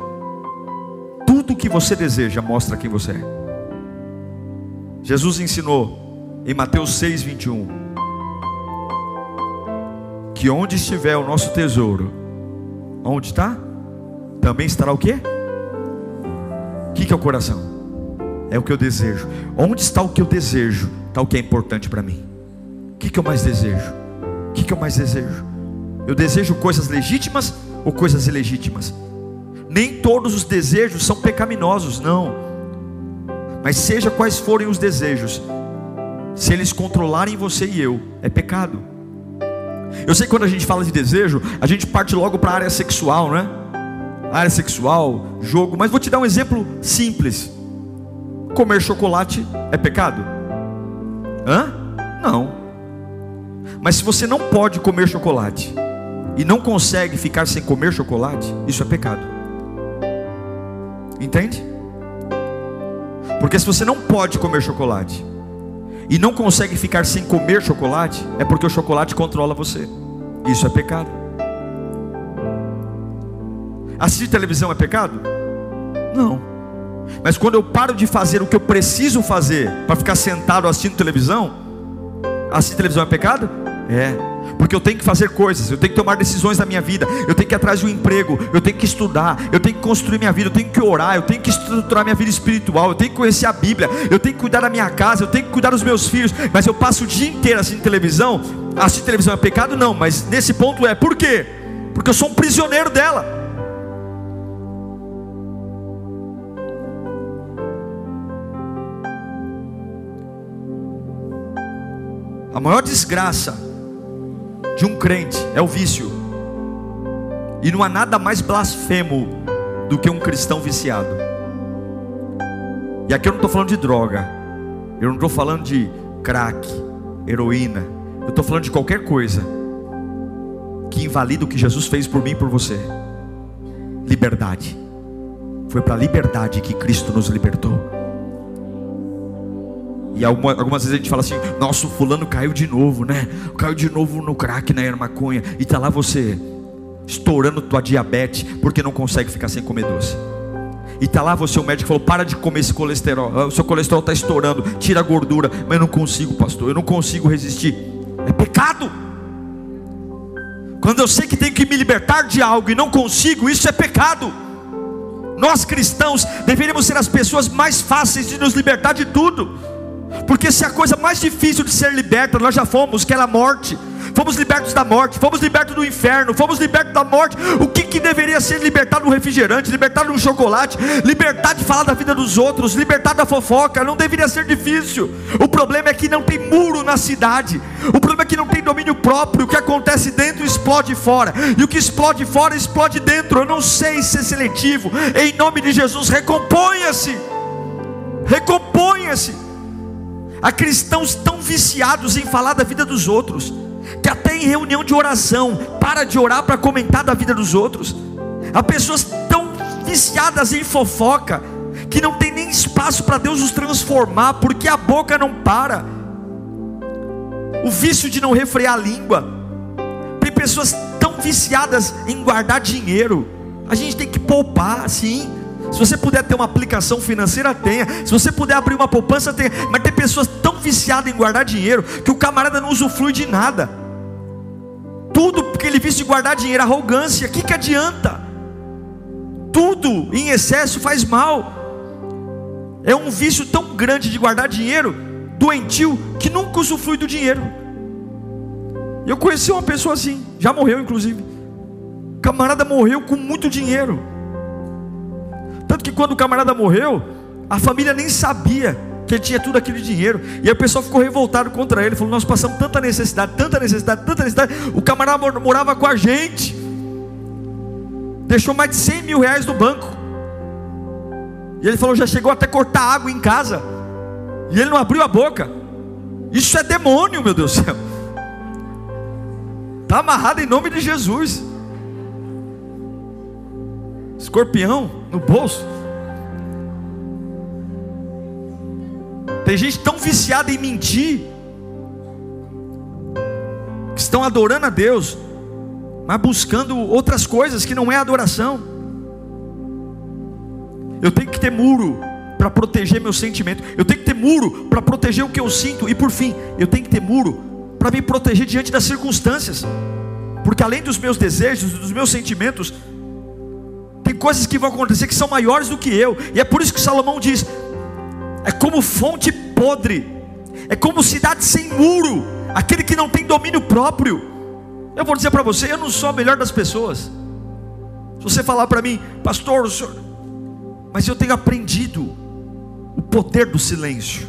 [1.26, 3.24] Tudo o que você deseja mostra quem você é.
[5.02, 7.66] Jesus ensinou em Mateus 6, 21
[10.36, 12.12] que onde estiver o nosso tesouro,
[13.04, 13.58] onde está?
[14.40, 15.20] Também estará o quê?
[16.90, 17.60] O que, é o coração?
[18.50, 19.26] É o que eu desejo.
[19.56, 20.90] Onde está o que eu desejo?
[21.08, 22.24] Está o que é importante para mim.
[22.94, 23.92] O que, eu mais desejo?
[24.50, 25.44] O que eu mais desejo?
[26.06, 28.92] Eu desejo coisas legítimas ou coisas ilegítimas?
[29.68, 32.34] Nem todos os desejos são pecaminosos, não.
[33.62, 35.40] Mas seja quais forem os desejos,
[36.34, 38.82] se eles controlarem você e eu, é pecado.
[40.06, 42.54] Eu sei que quando a gente fala de desejo, a gente parte logo para a
[42.54, 43.48] área sexual, né?
[44.32, 47.50] Área sexual, jogo, mas vou te dar um exemplo simples.
[48.54, 50.24] Comer chocolate é pecado?
[51.46, 51.72] Hã?
[52.22, 52.52] Não.
[53.80, 55.74] Mas se você não pode comer chocolate
[56.36, 59.22] e não consegue ficar sem comer chocolate, isso é pecado.
[61.20, 61.62] Entende?
[63.40, 65.24] Porque se você não pode comer chocolate
[66.08, 69.88] e não consegue ficar sem comer chocolate, é porque o chocolate controla você.
[70.46, 71.19] Isso é pecado.
[74.00, 75.20] Assistir televisão é pecado?
[76.16, 76.40] Não.
[77.22, 80.96] Mas quando eu paro de fazer o que eu preciso fazer para ficar sentado assistindo
[80.96, 81.52] televisão,
[82.50, 83.50] assistir televisão é pecado?
[83.90, 84.14] É.
[84.56, 87.34] Porque eu tenho que fazer coisas, eu tenho que tomar decisões na minha vida, eu
[87.34, 90.18] tenho que ir atrás de um emprego, eu tenho que estudar, eu tenho que construir
[90.18, 93.10] minha vida, eu tenho que orar, eu tenho que estruturar minha vida espiritual, eu tenho
[93.10, 95.70] que conhecer a Bíblia, eu tenho que cuidar da minha casa, eu tenho que cuidar
[95.70, 98.40] dos meus filhos, mas eu passo o dia inteiro assistindo televisão.
[98.76, 99.76] Assistir televisão é pecado?
[99.76, 101.44] Não, mas nesse ponto é, por quê?
[101.92, 103.39] Porque eu sou um prisioneiro dela.
[112.60, 113.56] A maior desgraça
[114.76, 116.12] de um crente é o vício.
[117.62, 119.28] E não há nada mais blasfemo
[119.88, 121.08] do que um cristão viciado.
[123.08, 124.28] E aqui eu não estou falando de droga.
[125.00, 125.90] Eu não estou falando de
[126.22, 126.68] crack,
[127.26, 127.82] heroína.
[128.20, 129.42] Eu estou falando de qualquer coisa
[130.90, 132.78] que invalida o que Jesus fez por mim e por você.
[134.06, 134.78] Liberdade.
[135.70, 137.99] Foi para a liberdade que Cristo nos libertou.
[140.20, 143.26] E algumas vezes a gente fala assim: nosso fulano caiu de novo, né?
[143.56, 145.42] Caiu de novo no crack, na maconha.
[145.58, 146.38] E tá lá você,
[147.06, 150.14] estourando tua diabetes, porque não consegue ficar sem comer doce.
[151.00, 153.32] E tá lá você, o médico falou: para de comer esse colesterol.
[153.34, 155.50] Ah, o seu colesterol está estourando, tira a gordura.
[155.66, 157.74] Mas eu não consigo, pastor, eu não consigo resistir.
[158.26, 158.92] É pecado.
[160.82, 163.72] Quando eu sei que tenho que me libertar de algo e não consigo, isso é
[163.72, 164.30] pecado.
[165.38, 169.69] Nós cristãos deveríamos ser as pessoas mais fáceis de nos libertar de tudo.
[170.26, 173.26] Porque se a coisa mais difícil de ser liberta, nós já fomos, que era a
[173.26, 173.78] morte.
[174.14, 177.36] Fomos libertos da morte, fomos libertos do inferno, fomos libertos da morte.
[177.60, 181.94] O que, que deveria ser libertado no refrigerante, libertado no chocolate, libertar de falar da
[181.94, 183.84] vida dos outros, libertar da fofoca?
[183.84, 185.14] Não deveria ser difícil.
[185.40, 187.60] O problema é que não tem muro na cidade.
[187.88, 189.44] O problema é que não tem domínio próprio.
[189.44, 193.40] O que acontece dentro explode fora, e o que explode fora explode dentro.
[193.40, 194.90] Eu não sei ser seletivo.
[195.14, 197.16] Em nome de Jesus, recomponha-se.
[198.26, 199.49] Recomponha-se.
[200.42, 203.52] Há cristãos tão viciados em falar da vida dos outros,
[204.02, 207.94] que até em reunião de oração, para de orar para comentar da vida dos outros.
[208.54, 209.50] Há pessoas tão
[209.84, 211.42] viciadas em fofoca,
[211.90, 215.84] que não tem nem espaço para Deus os transformar, porque a boca não para.
[217.64, 219.28] O vício de não refrear a língua.
[220.20, 223.28] Tem pessoas tão viciadas em guardar dinheiro.
[223.68, 225.39] A gente tem que poupar, sim.
[225.70, 227.86] Se você puder ter uma aplicação financeira, tenha.
[228.04, 229.50] Se você puder abrir uma poupança, tenha.
[229.70, 233.70] Mas tem pessoas tão viciadas em guardar dinheiro que o camarada não usufrui de nada.
[235.12, 237.28] Tudo porque ele viste guardar dinheiro, arrogância.
[237.28, 238.20] O que, que adianta?
[239.52, 241.60] Tudo em excesso faz mal.
[242.84, 244.94] É um vício tão grande de guardar dinheiro,
[245.38, 247.42] doentio, que nunca usufrui do dinheiro.
[249.06, 251.22] Eu conheci uma pessoa assim, já morreu inclusive.
[252.16, 254.09] O camarada morreu com muito dinheiro.
[255.70, 257.00] Tanto que quando o camarada morreu,
[257.48, 260.20] A família nem sabia que ele tinha tudo aquele dinheiro.
[260.40, 261.96] E aí o pessoal ficou revoltado contra ele.
[261.96, 264.54] Falou: Nós passamos tanta necessidade, tanta necessidade, tanta necessidade.
[264.72, 266.56] O camarada morava com a gente.
[268.26, 269.86] Deixou mais de 100 mil reais no banco.
[271.60, 273.60] E ele falou: Já chegou até cortar água em casa.
[274.50, 275.50] E ele não abriu a boca.
[276.30, 277.76] Isso é demônio, meu Deus do céu.
[279.82, 281.49] Está amarrado em nome de Jesus.
[284.20, 285.64] Escorpião no bolso.
[289.46, 291.22] Tem gente tão viciada em mentir,
[293.94, 295.16] que estão adorando a Deus,
[296.06, 298.60] mas buscando outras coisas que não é adoração.
[301.00, 301.98] Eu tenho que ter muro
[302.36, 303.62] para proteger meu sentimento.
[303.76, 305.88] Eu tenho que ter muro para proteger o que eu sinto.
[305.88, 307.40] E por fim, eu tenho que ter muro
[307.78, 309.64] para me proteger diante das circunstâncias.
[310.44, 312.72] Porque além dos meus desejos, dos meus sentimentos,
[314.10, 316.16] tem coisas que vão acontecer que são maiores do que eu.
[316.34, 317.46] E é por isso que Salomão diz:
[318.44, 320.04] é como fonte podre,
[320.68, 324.28] é como cidade sem muro, aquele que não tem domínio próprio.
[324.96, 327.10] Eu vou dizer para você, eu não sou a melhor das pessoas.
[328.18, 329.94] Se você falar para mim, pastor, senhor...
[330.92, 332.02] mas eu tenho aprendido
[332.96, 334.26] o poder do silêncio,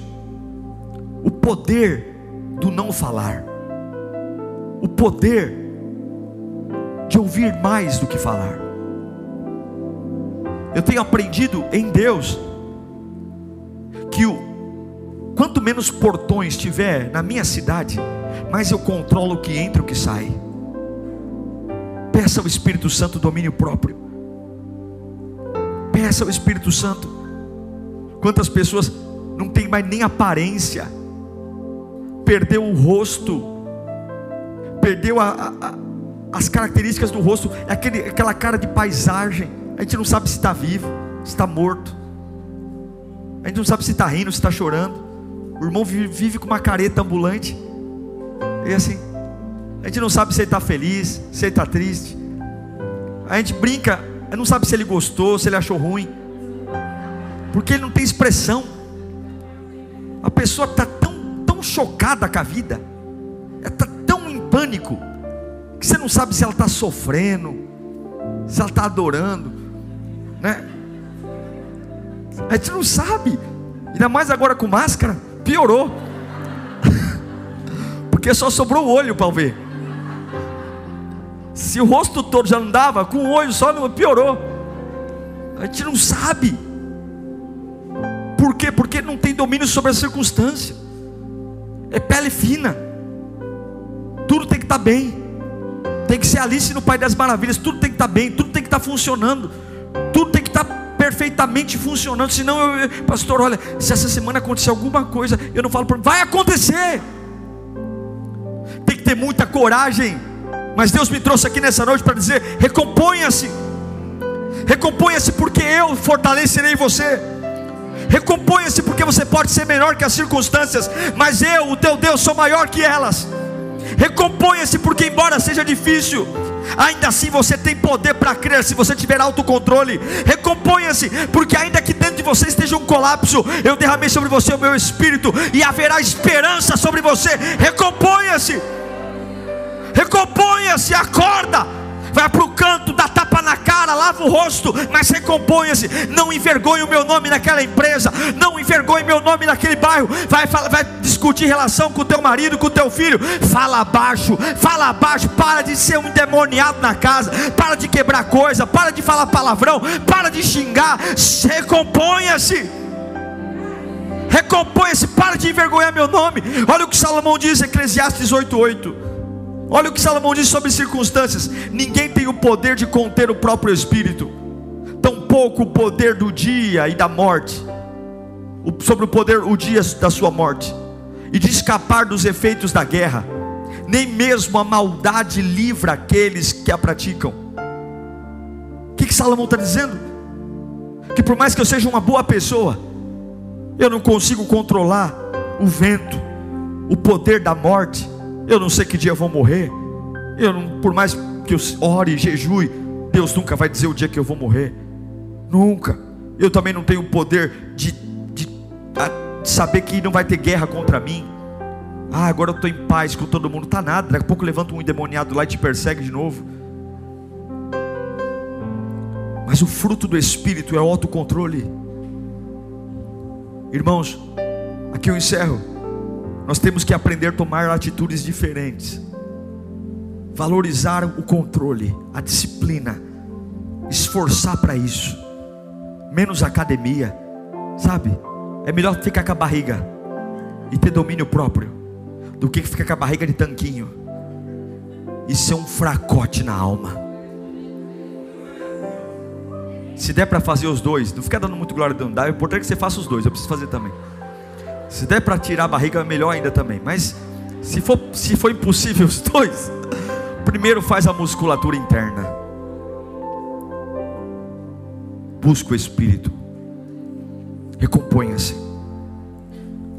[1.24, 2.16] o poder
[2.60, 3.44] do não falar,
[4.80, 5.58] o poder
[7.10, 8.71] de ouvir mais do que falar.
[10.74, 12.40] Eu tenho aprendido em Deus
[14.12, 18.00] que o quanto menos portões tiver na minha cidade,
[18.52, 20.32] mais eu controlo o que entra e o que sai.
[22.12, 23.96] Peça ao Espírito Santo domínio próprio.
[25.92, 27.08] Peça ao Espírito Santo.
[28.22, 28.92] Quantas pessoas
[29.38, 30.88] não tem mais nem aparência,
[32.24, 33.44] perdeu o rosto,
[34.80, 35.74] perdeu a, a,
[36.32, 39.61] as características do rosto, aquele, aquela cara de paisagem.
[39.82, 40.88] A gente não sabe se está vivo,
[41.24, 41.98] se está morto.
[43.44, 44.94] A gente não sabe se está rindo, se está chorando.
[45.60, 47.58] O irmão vive, com uma careta ambulante.
[48.68, 49.00] E assim,
[49.82, 52.16] a gente não sabe se ele está feliz, se ele está triste.
[53.28, 54.00] A gente brinca,
[54.38, 56.08] não sabe se ele gostou, se ele achou ruim.
[57.52, 58.64] Porque ele não tem expressão.
[60.22, 62.80] A pessoa está tão, tão chocada com a vida,
[63.66, 64.96] está tão em pânico,
[65.80, 67.68] que você não sabe se ela está sofrendo,
[68.46, 69.51] se ela está adorando,
[70.42, 70.68] né?
[72.50, 73.38] A gente não sabe.
[73.88, 75.92] Ainda mais agora com máscara, piorou.
[78.10, 79.56] Porque só sobrou o olho para ver.
[81.54, 84.38] Se o rosto todo já não dava, com o olho só piorou.
[85.58, 86.58] A gente não sabe.
[88.38, 88.72] Por quê?
[88.72, 90.76] Porque não tem domínio sobre a circunstância.
[91.92, 92.76] É pele fina.
[94.28, 95.14] Tudo tem que estar tá bem.
[96.08, 97.58] Tem que ser Alice no Pai das Maravilhas.
[97.58, 98.32] Tudo tem que estar tá bem.
[98.32, 99.52] Tudo tem que estar tá funcionando.
[101.02, 102.32] Perfeitamente funcionando.
[102.32, 106.22] Senão, eu, pastor, olha, se essa semana acontecer alguma coisa, eu não falo para vai
[106.22, 107.02] acontecer.
[108.86, 110.20] Tem que ter muita coragem.
[110.78, 113.50] Mas Deus me trouxe aqui nessa noite para dizer: recomponha-se,
[114.68, 117.20] recomponha-se, porque eu fortalecerei você.
[118.08, 122.36] Recomponha-se, porque você pode ser menor que as circunstâncias, mas eu, o teu Deus, sou
[122.36, 123.28] maior que elas.
[124.02, 126.28] Recomponha-se, porque embora seja difícil,
[126.76, 130.02] ainda assim você tem poder para crer se você tiver autocontrole.
[130.26, 134.58] Recomponha-se, porque ainda que dentro de você esteja um colapso, eu derramei sobre você o
[134.58, 137.30] meu espírito e haverá esperança sobre você.
[137.60, 138.60] Recomponha-se,
[139.94, 141.81] recomponha-se, acorda
[142.14, 145.88] vai para o canto, dá tapa na cara, lava o rosto, mas recomponha-se.
[146.08, 150.10] Não envergonhe o meu nome naquela empresa, não envergonhe meu nome naquele bairro.
[150.30, 153.20] Vai, vai discutir relação com o teu marido, com o teu filho.
[153.52, 155.30] Fala abaixo, fala abaixo.
[155.30, 159.82] Para de ser um endemoniado na casa, para de quebrar coisa, para de falar palavrão,
[160.06, 161.00] para de xingar.
[161.50, 162.70] Recomponha-se.
[164.30, 166.42] Recomponha-se, para de envergonhar meu nome.
[166.68, 169.11] Olha o que Salomão diz, Eclesiastes 8:8.
[169.74, 173.74] Olha o que Salomão diz sobre circunstâncias: ninguém tem o poder de conter o próprio
[173.74, 174.30] espírito,
[175.02, 177.66] tampouco o poder do dia e da morte,
[178.82, 180.76] sobre o poder, o dia da sua morte,
[181.32, 183.26] e de escapar dos efeitos da guerra,
[183.88, 187.34] nem mesmo a maldade livra aqueles que a praticam.
[188.92, 189.98] O que, que Salomão está dizendo?
[191.16, 192.78] Que por mais que eu seja uma boa pessoa,
[193.80, 195.16] eu não consigo controlar
[195.62, 196.20] o vento,
[196.90, 198.08] o poder da morte,
[198.48, 199.72] eu não sei que dia eu vou morrer.
[200.38, 202.72] Eu não, por mais que eu ore e jejue,
[203.12, 204.74] Deus nunca vai dizer o dia que eu vou morrer.
[205.50, 205.98] Nunca.
[206.40, 207.92] Eu também não tenho o poder de,
[208.34, 208.48] de, de
[209.44, 211.26] saber que não vai ter guerra contra mim.
[212.12, 213.68] Ah, agora eu estou em paz com todo mundo.
[213.68, 214.10] Tá nada.
[214.10, 216.44] Daqui a pouco levanta um endemoniado lá e te persegue de novo.
[219.46, 221.70] Mas o fruto do Espírito é o autocontrole.
[223.72, 224.20] Irmãos,
[224.94, 225.71] aqui eu encerro.
[226.48, 229.02] Nós temos que aprender a tomar atitudes diferentes,
[230.34, 233.02] valorizar o controle, a disciplina,
[233.90, 235.18] esforçar para isso,
[236.12, 237.16] menos academia,
[237.78, 238.12] sabe?
[238.66, 239.86] É melhor ficar com a barriga
[240.72, 241.70] e ter domínio próprio,
[242.40, 243.90] do que ficar com a barriga de tanquinho
[245.28, 247.02] e ser um fracote na alma.
[249.96, 252.26] Se der para fazer os dois, não fica dando muito glória, não dá.
[252.26, 253.24] O importante é que você faça os dois.
[253.24, 253.92] Eu preciso fazer também.
[254.92, 256.82] Se der para tirar a barriga, melhor ainda também.
[256.84, 257.16] Mas
[257.62, 259.72] se for, se for impossível os dois,
[260.44, 262.28] primeiro faz a musculatura interna.
[265.40, 266.30] Busca o Espírito.
[267.80, 268.54] Recomponha-se.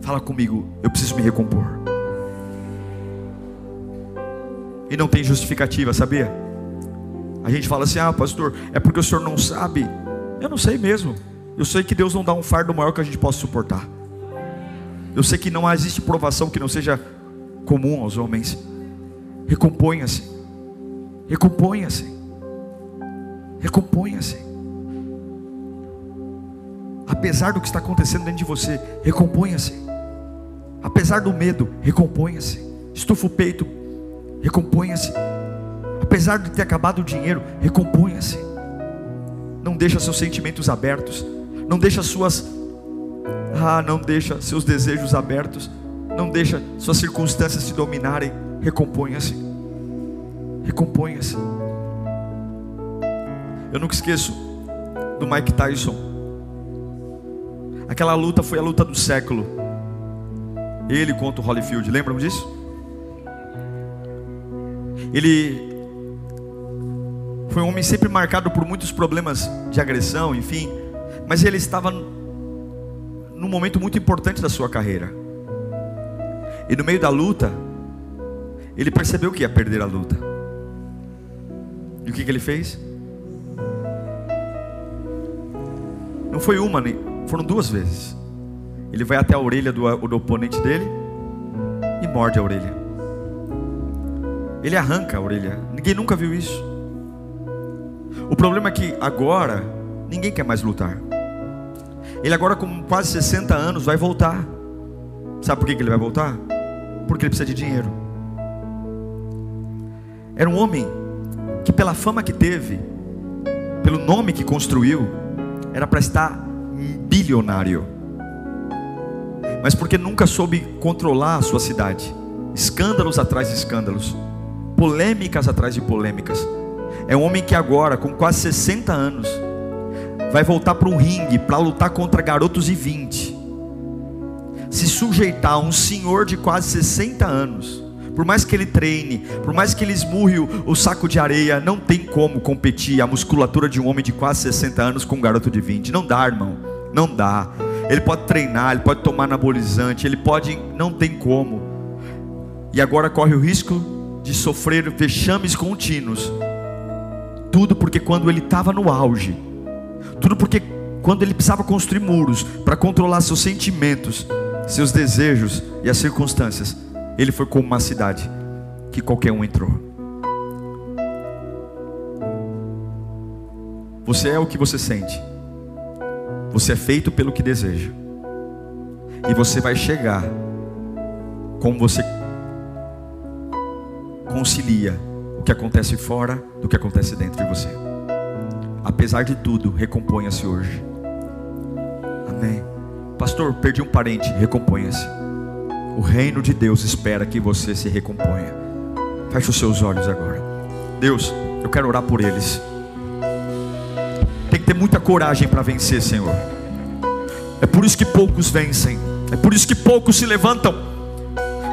[0.03, 1.65] Fala comigo, eu preciso me recompor.
[4.91, 6.31] E não tem justificativa, sabia?
[7.43, 9.89] A gente fala assim: ah, pastor, é porque o senhor não sabe.
[10.39, 11.15] Eu não sei mesmo.
[11.57, 13.89] Eu sei que Deus não dá um fardo maior que a gente possa suportar.
[15.15, 16.99] Eu sei que não existe provação que não seja
[17.67, 18.59] comum aos homens.
[19.47, 20.23] Recomponha-se.
[21.29, 22.13] Recomponha-se.
[23.61, 24.37] Recomponha-se.
[27.07, 29.75] Apesar do que está acontecendo dentro de você, recomponha-se.
[30.83, 32.61] Apesar do medo, recomponha-se.
[32.95, 33.67] Estufa o peito,
[34.43, 35.13] recomponha-se.
[36.01, 38.39] Apesar de ter acabado o dinheiro, recomponha-se.
[39.63, 41.25] Não deixa seus sentimentos abertos.
[41.69, 42.45] Não deixa suas
[43.55, 45.71] ah, não deixa seus desejos abertos.
[46.17, 48.33] Não deixa suas circunstâncias se dominarem.
[48.61, 49.35] Recomponha-se.
[50.65, 51.37] Recomponha-se.
[53.73, 54.33] Eu nunca esqueço
[55.19, 55.95] do Mike Tyson.
[57.89, 59.47] Aquela luta foi a luta do século.
[60.89, 62.63] Ele contra o Holyfield, lembram disso?
[65.13, 65.73] Ele
[67.51, 70.71] foi um homem sempre marcado por muitos problemas de agressão, enfim,
[71.29, 71.93] mas ele estava
[73.43, 75.13] num momento muito importante da sua carreira.
[76.69, 77.53] E no meio da luta,
[78.77, 80.17] ele percebeu que ia perder a luta.
[82.07, 82.79] E o que, que ele fez?
[86.31, 86.81] Não foi uma,
[87.27, 88.17] foram duas vezes.
[88.93, 90.87] Ele vai até a orelha do, do oponente dele
[92.01, 92.73] e morde a orelha.
[94.63, 95.59] Ele arranca a orelha.
[95.75, 96.63] Ninguém nunca viu isso.
[98.31, 99.65] O problema é que agora
[100.09, 100.97] ninguém quer mais lutar.
[102.23, 104.47] Ele agora com quase 60 anos vai voltar.
[105.41, 106.37] Sabe por que ele vai voltar?
[107.09, 107.91] Porque ele precisa de dinheiro.
[110.37, 110.87] Era um homem
[111.65, 112.81] que pela fama que teve,
[113.83, 115.09] pelo nome que construiu,
[115.75, 116.39] era para estar
[117.09, 117.85] bilionário.
[119.63, 122.15] Mas porque nunca soube controlar a sua cidade.
[122.55, 124.17] Escândalos atrás de escândalos,
[124.77, 126.47] polêmicas atrás de polêmicas
[127.09, 129.29] é um homem que agora, com quase 60 anos,
[130.33, 133.37] vai voltar para um ringue para lutar contra garotos de 20.
[134.71, 137.83] Se sujeitar a um senhor de quase 60 anos.
[138.17, 141.61] Por mais que ele treine, por mais que ele esmurre o, o, saco de areia,
[141.61, 145.21] não tem como competir a musculatura de um homem de quase 60 anos com um
[145.21, 145.93] garoto de 20.
[145.93, 146.57] Não dá, irmão.
[146.93, 147.51] Não dá.
[147.89, 150.59] Ele pode treinar, ele pode tomar anabolizante, ele pode.
[150.77, 151.63] Não tem como.
[152.73, 156.31] E agora corre o risco de sofrer vexames contínuos
[157.53, 159.37] tudo porque quando ele estava no auge,
[160.21, 160.63] tudo porque
[161.03, 164.27] quando ele precisava construir muros para controlar seus sentimentos,
[164.69, 166.77] seus desejos e as circunstâncias,
[167.19, 168.31] ele foi como uma cidade
[168.91, 169.93] que qualquer um entrou.
[174.05, 175.21] Você é o que você sente.
[176.53, 177.91] Você é feito pelo que deseja.
[179.29, 180.25] E você vai chegar
[181.61, 182.03] como você
[184.31, 184.99] concilia
[185.39, 187.69] o que acontece fora do que acontece dentro de você.
[188.85, 190.85] Apesar de tudo, recomponha-se hoje.
[192.29, 192.63] Amém.
[193.19, 195.07] Pastor, perdi um parente, recomponha-se.
[195.97, 198.53] O reino de Deus espera que você se recomponha.
[199.31, 200.43] Feche os seus olhos agora.
[200.99, 202.61] Deus, eu quero orar por eles.
[204.51, 206.35] Tem que ter muita coragem para vencer, Senhor.
[207.61, 208.99] É por isso que poucos vencem.
[209.31, 210.92] É por isso que poucos se levantam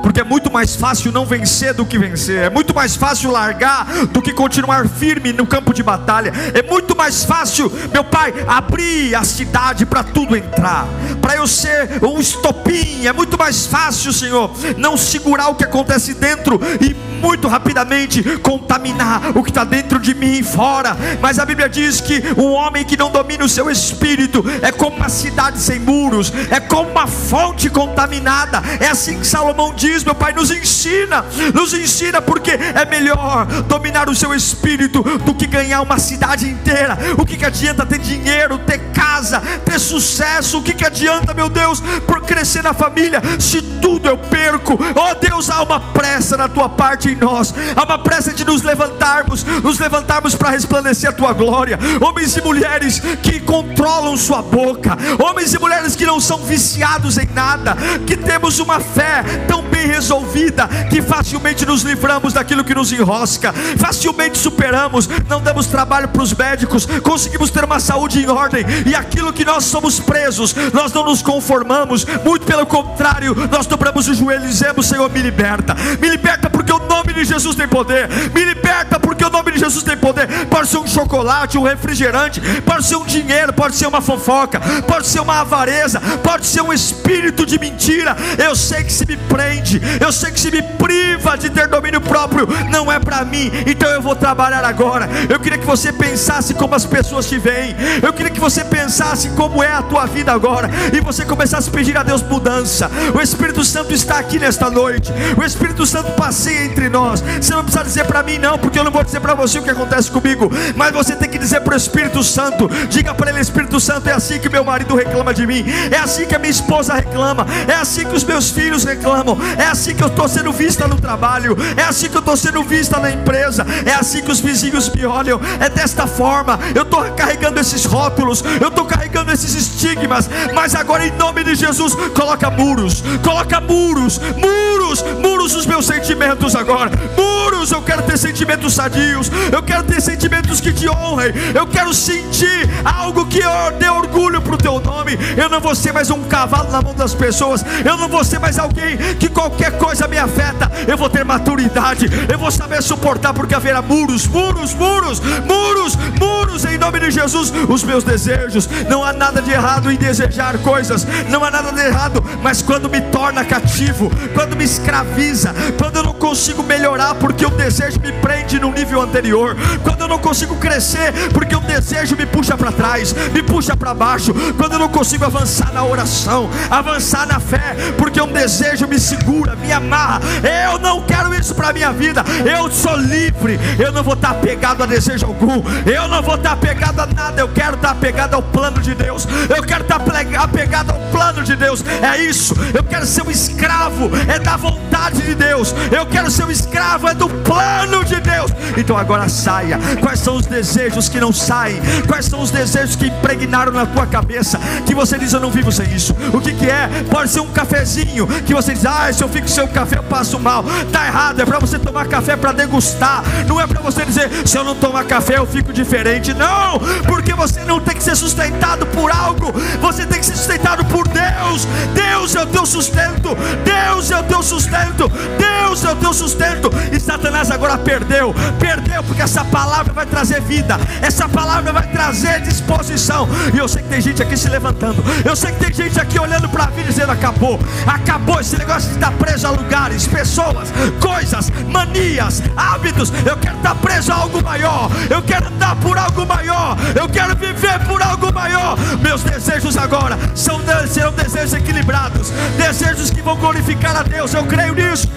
[0.01, 3.85] porque é muito mais fácil não vencer do que vencer, é muito mais fácil largar
[4.07, 9.15] do que continuar firme no campo de batalha, é muito mais fácil, meu Pai, abrir
[9.15, 10.87] a cidade para tudo entrar,
[11.21, 16.13] para eu ser um estopim, é muito mais fácil, Senhor, não segurar o que acontece
[16.13, 21.45] dentro e muito rapidamente contaminar o que está dentro de mim e fora, mas a
[21.45, 25.59] Bíblia diz que um homem que não domina o seu espírito é como uma cidade
[25.59, 30.33] sem muros, é como uma fonte contaminada, é assim que Salomão diz diz, meu Pai,
[30.33, 35.97] nos ensina, nos ensina, porque é melhor dominar o seu espírito do que ganhar uma
[35.97, 36.97] cidade inteira?
[37.17, 40.59] O que, que adianta ter dinheiro, ter casa, ter sucesso?
[40.59, 44.77] O que, que adianta, meu Deus, por crescer na família, se tudo eu perco?
[44.95, 48.61] Oh Deus, há uma pressa na tua parte em nós, há uma pressa de nos
[48.61, 51.79] levantarmos, nos levantarmos para resplandecer a tua glória.
[51.99, 57.27] Homens e mulheres que controlam sua boca, homens e mulheres que não são viciados em
[57.33, 57.75] nada,
[58.05, 63.53] que temos uma fé tão bem resolvida que facilmente nos livramos daquilo que nos enrosca,
[63.77, 68.95] facilmente superamos, não damos trabalho para os médicos, conseguimos ter uma saúde em ordem, e
[68.95, 74.17] aquilo que nós somos presos, nós não nos conformamos, muito pelo contrário, nós dobramos os
[74.17, 78.09] joelhos e dizemos: Senhor, me liberta, me liberta porque o nome de Jesus tem poder,
[78.33, 80.27] me liberta porque o nome de Jesus tem poder.
[80.47, 85.07] Pode ser um chocolate, um refrigerante, pode ser um dinheiro, pode ser uma fofoca, pode
[85.07, 88.15] ser uma avareza, pode ser um espírito de mentira.
[88.37, 89.68] Eu sei que se me prende,
[89.99, 93.89] eu sei que se me priva de ter domínio próprio, não é para mim, então
[93.89, 95.09] eu vou trabalhar agora.
[95.29, 99.29] Eu queria que você pensasse como as pessoas te veem, eu queria que você pensasse
[99.29, 102.89] como é a tua vida agora, e você começasse a pedir a Deus mudança.
[103.13, 107.21] O Espírito Santo está aqui nesta noite, o Espírito Santo passeia entre nós.
[107.21, 109.63] Você não precisa dizer para mim, não, porque eu não vou dizer para você o
[109.63, 113.39] que acontece comigo, mas você tem que dizer para o Espírito Santo: diga para ele,
[113.39, 116.51] Espírito Santo, é assim que meu marido reclama de mim, é assim que a minha
[116.51, 120.53] esposa reclama, é assim que os meus filhos reclamam, é assim que eu estou sendo
[120.53, 124.31] vista no trabalho, é assim que eu estou sendo vista na empresa, é assim que
[124.31, 129.31] os vizinhos me olham, é desta forma, eu estou carregando esses rótulos, eu estou carregando
[129.31, 135.65] esses estigmas, mas agora em nome de Jesus, coloca muros, coloca muros, muros, muros os
[135.65, 140.87] meus sentimentos agora, muros, eu quero ter sentimentos sadios, eu quero ter sentimentos que te
[140.89, 143.41] honrem, eu quero sentir algo que
[143.77, 146.93] dê orgulho para o teu nome, eu não vou ser mais um cavalo na mão
[146.93, 149.48] das pessoas, eu não vou ser mais alguém que qualquer
[149.89, 154.73] coisa me afeta, eu vou ter maturidade, eu vou saber suportar, porque haverá muros, muros,
[154.73, 159.91] muros, muros, muros em nome de Jesus, os meus desejos, não há nada de errado
[159.91, 164.63] em desejar coisas, não há nada de errado, mas quando me torna cativo, quando me
[164.63, 170.01] escraviza, quando eu não consigo melhorar porque o desejo me prende no nível anterior, quando
[170.01, 174.33] eu não consigo crescer porque o desejo me puxa para trás, me puxa para baixo,
[174.57, 179.38] quando eu não consigo avançar na oração, avançar na fé, porque um desejo me segura,
[179.55, 180.21] me amarra.
[180.43, 182.23] Eu não quero isso para minha vida.
[182.45, 183.59] Eu sou livre.
[183.77, 185.61] Eu não vou estar apegado a desejo algum.
[185.85, 187.41] Eu não vou estar apegado a nada.
[187.41, 189.27] Eu quero estar apegado ao plano de Deus.
[189.55, 190.01] Eu quero estar
[190.39, 191.83] apegado ao plano de Deus.
[192.01, 192.55] É isso.
[192.73, 194.09] Eu quero ser um escravo.
[194.27, 195.73] É da vontade de Deus.
[195.91, 197.07] Eu quero ser um escravo.
[197.07, 198.51] É do plano de Deus.
[198.77, 199.79] Então agora saia.
[200.01, 201.81] Quais são os desejos que não saem?
[202.07, 204.59] Quais são os desejos que impregnaram na tua cabeça?
[204.85, 206.15] Que você diz: Eu não vivo sem isso.
[206.33, 206.89] O que, que é?
[207.09, 210.03] Pode ser um cafezinho que você diz: Ah, se eu fico sem o café, eu
[210.03, 210.63] passo mal.
[210.85, 211.39] Está errado.
[211.41, 213.23] É para você tomar café para degustar.
[213.47, 216.33] Não é para você dizer: Se eu não tomar café, eu fico diferente.
[216.33, 219.53] Não, porque você não tem que ser sustentado por algo.
[219.81, 221.65] Você tem que ser sustentado por Deus.
[221.93, 223.35] Deus é o teu sustento.
[223.63, 225.09] Deus é o teu sustento.
[225.37, 226.69] Deus é o teu sustento.
[226.91, 228.33] E Satanás agora perdeu.
[228.59, 230.77] Perdeu porque essa palavra vai trazer vida.
[231.01, 233.27] Essa palavra vai trazer disposição.
[233.53, 235.03] E eu sei que tem gente aqui se levantando.
[235.23, 237.59] Eu sei que tem gente aqui olhando para a vida dizendo: acabou.
[237.85, 243.11] Acabou esse negócio de estar preso a lugares, pessoas, coisas, manias, hábitos.
[243.25, 244.89] Eu quero estar preso a algo maior.
[245.09, 246.77] Eu quero andar por algo maior.
[246.95, 248.77] Eu quero viver por algo maior.
[249.01, 254.33] Meus desejos agora são, serão desejos equilibrados, desejos que vão glorificar a Deus.
[254.33, 255.07] Eu creio nisso.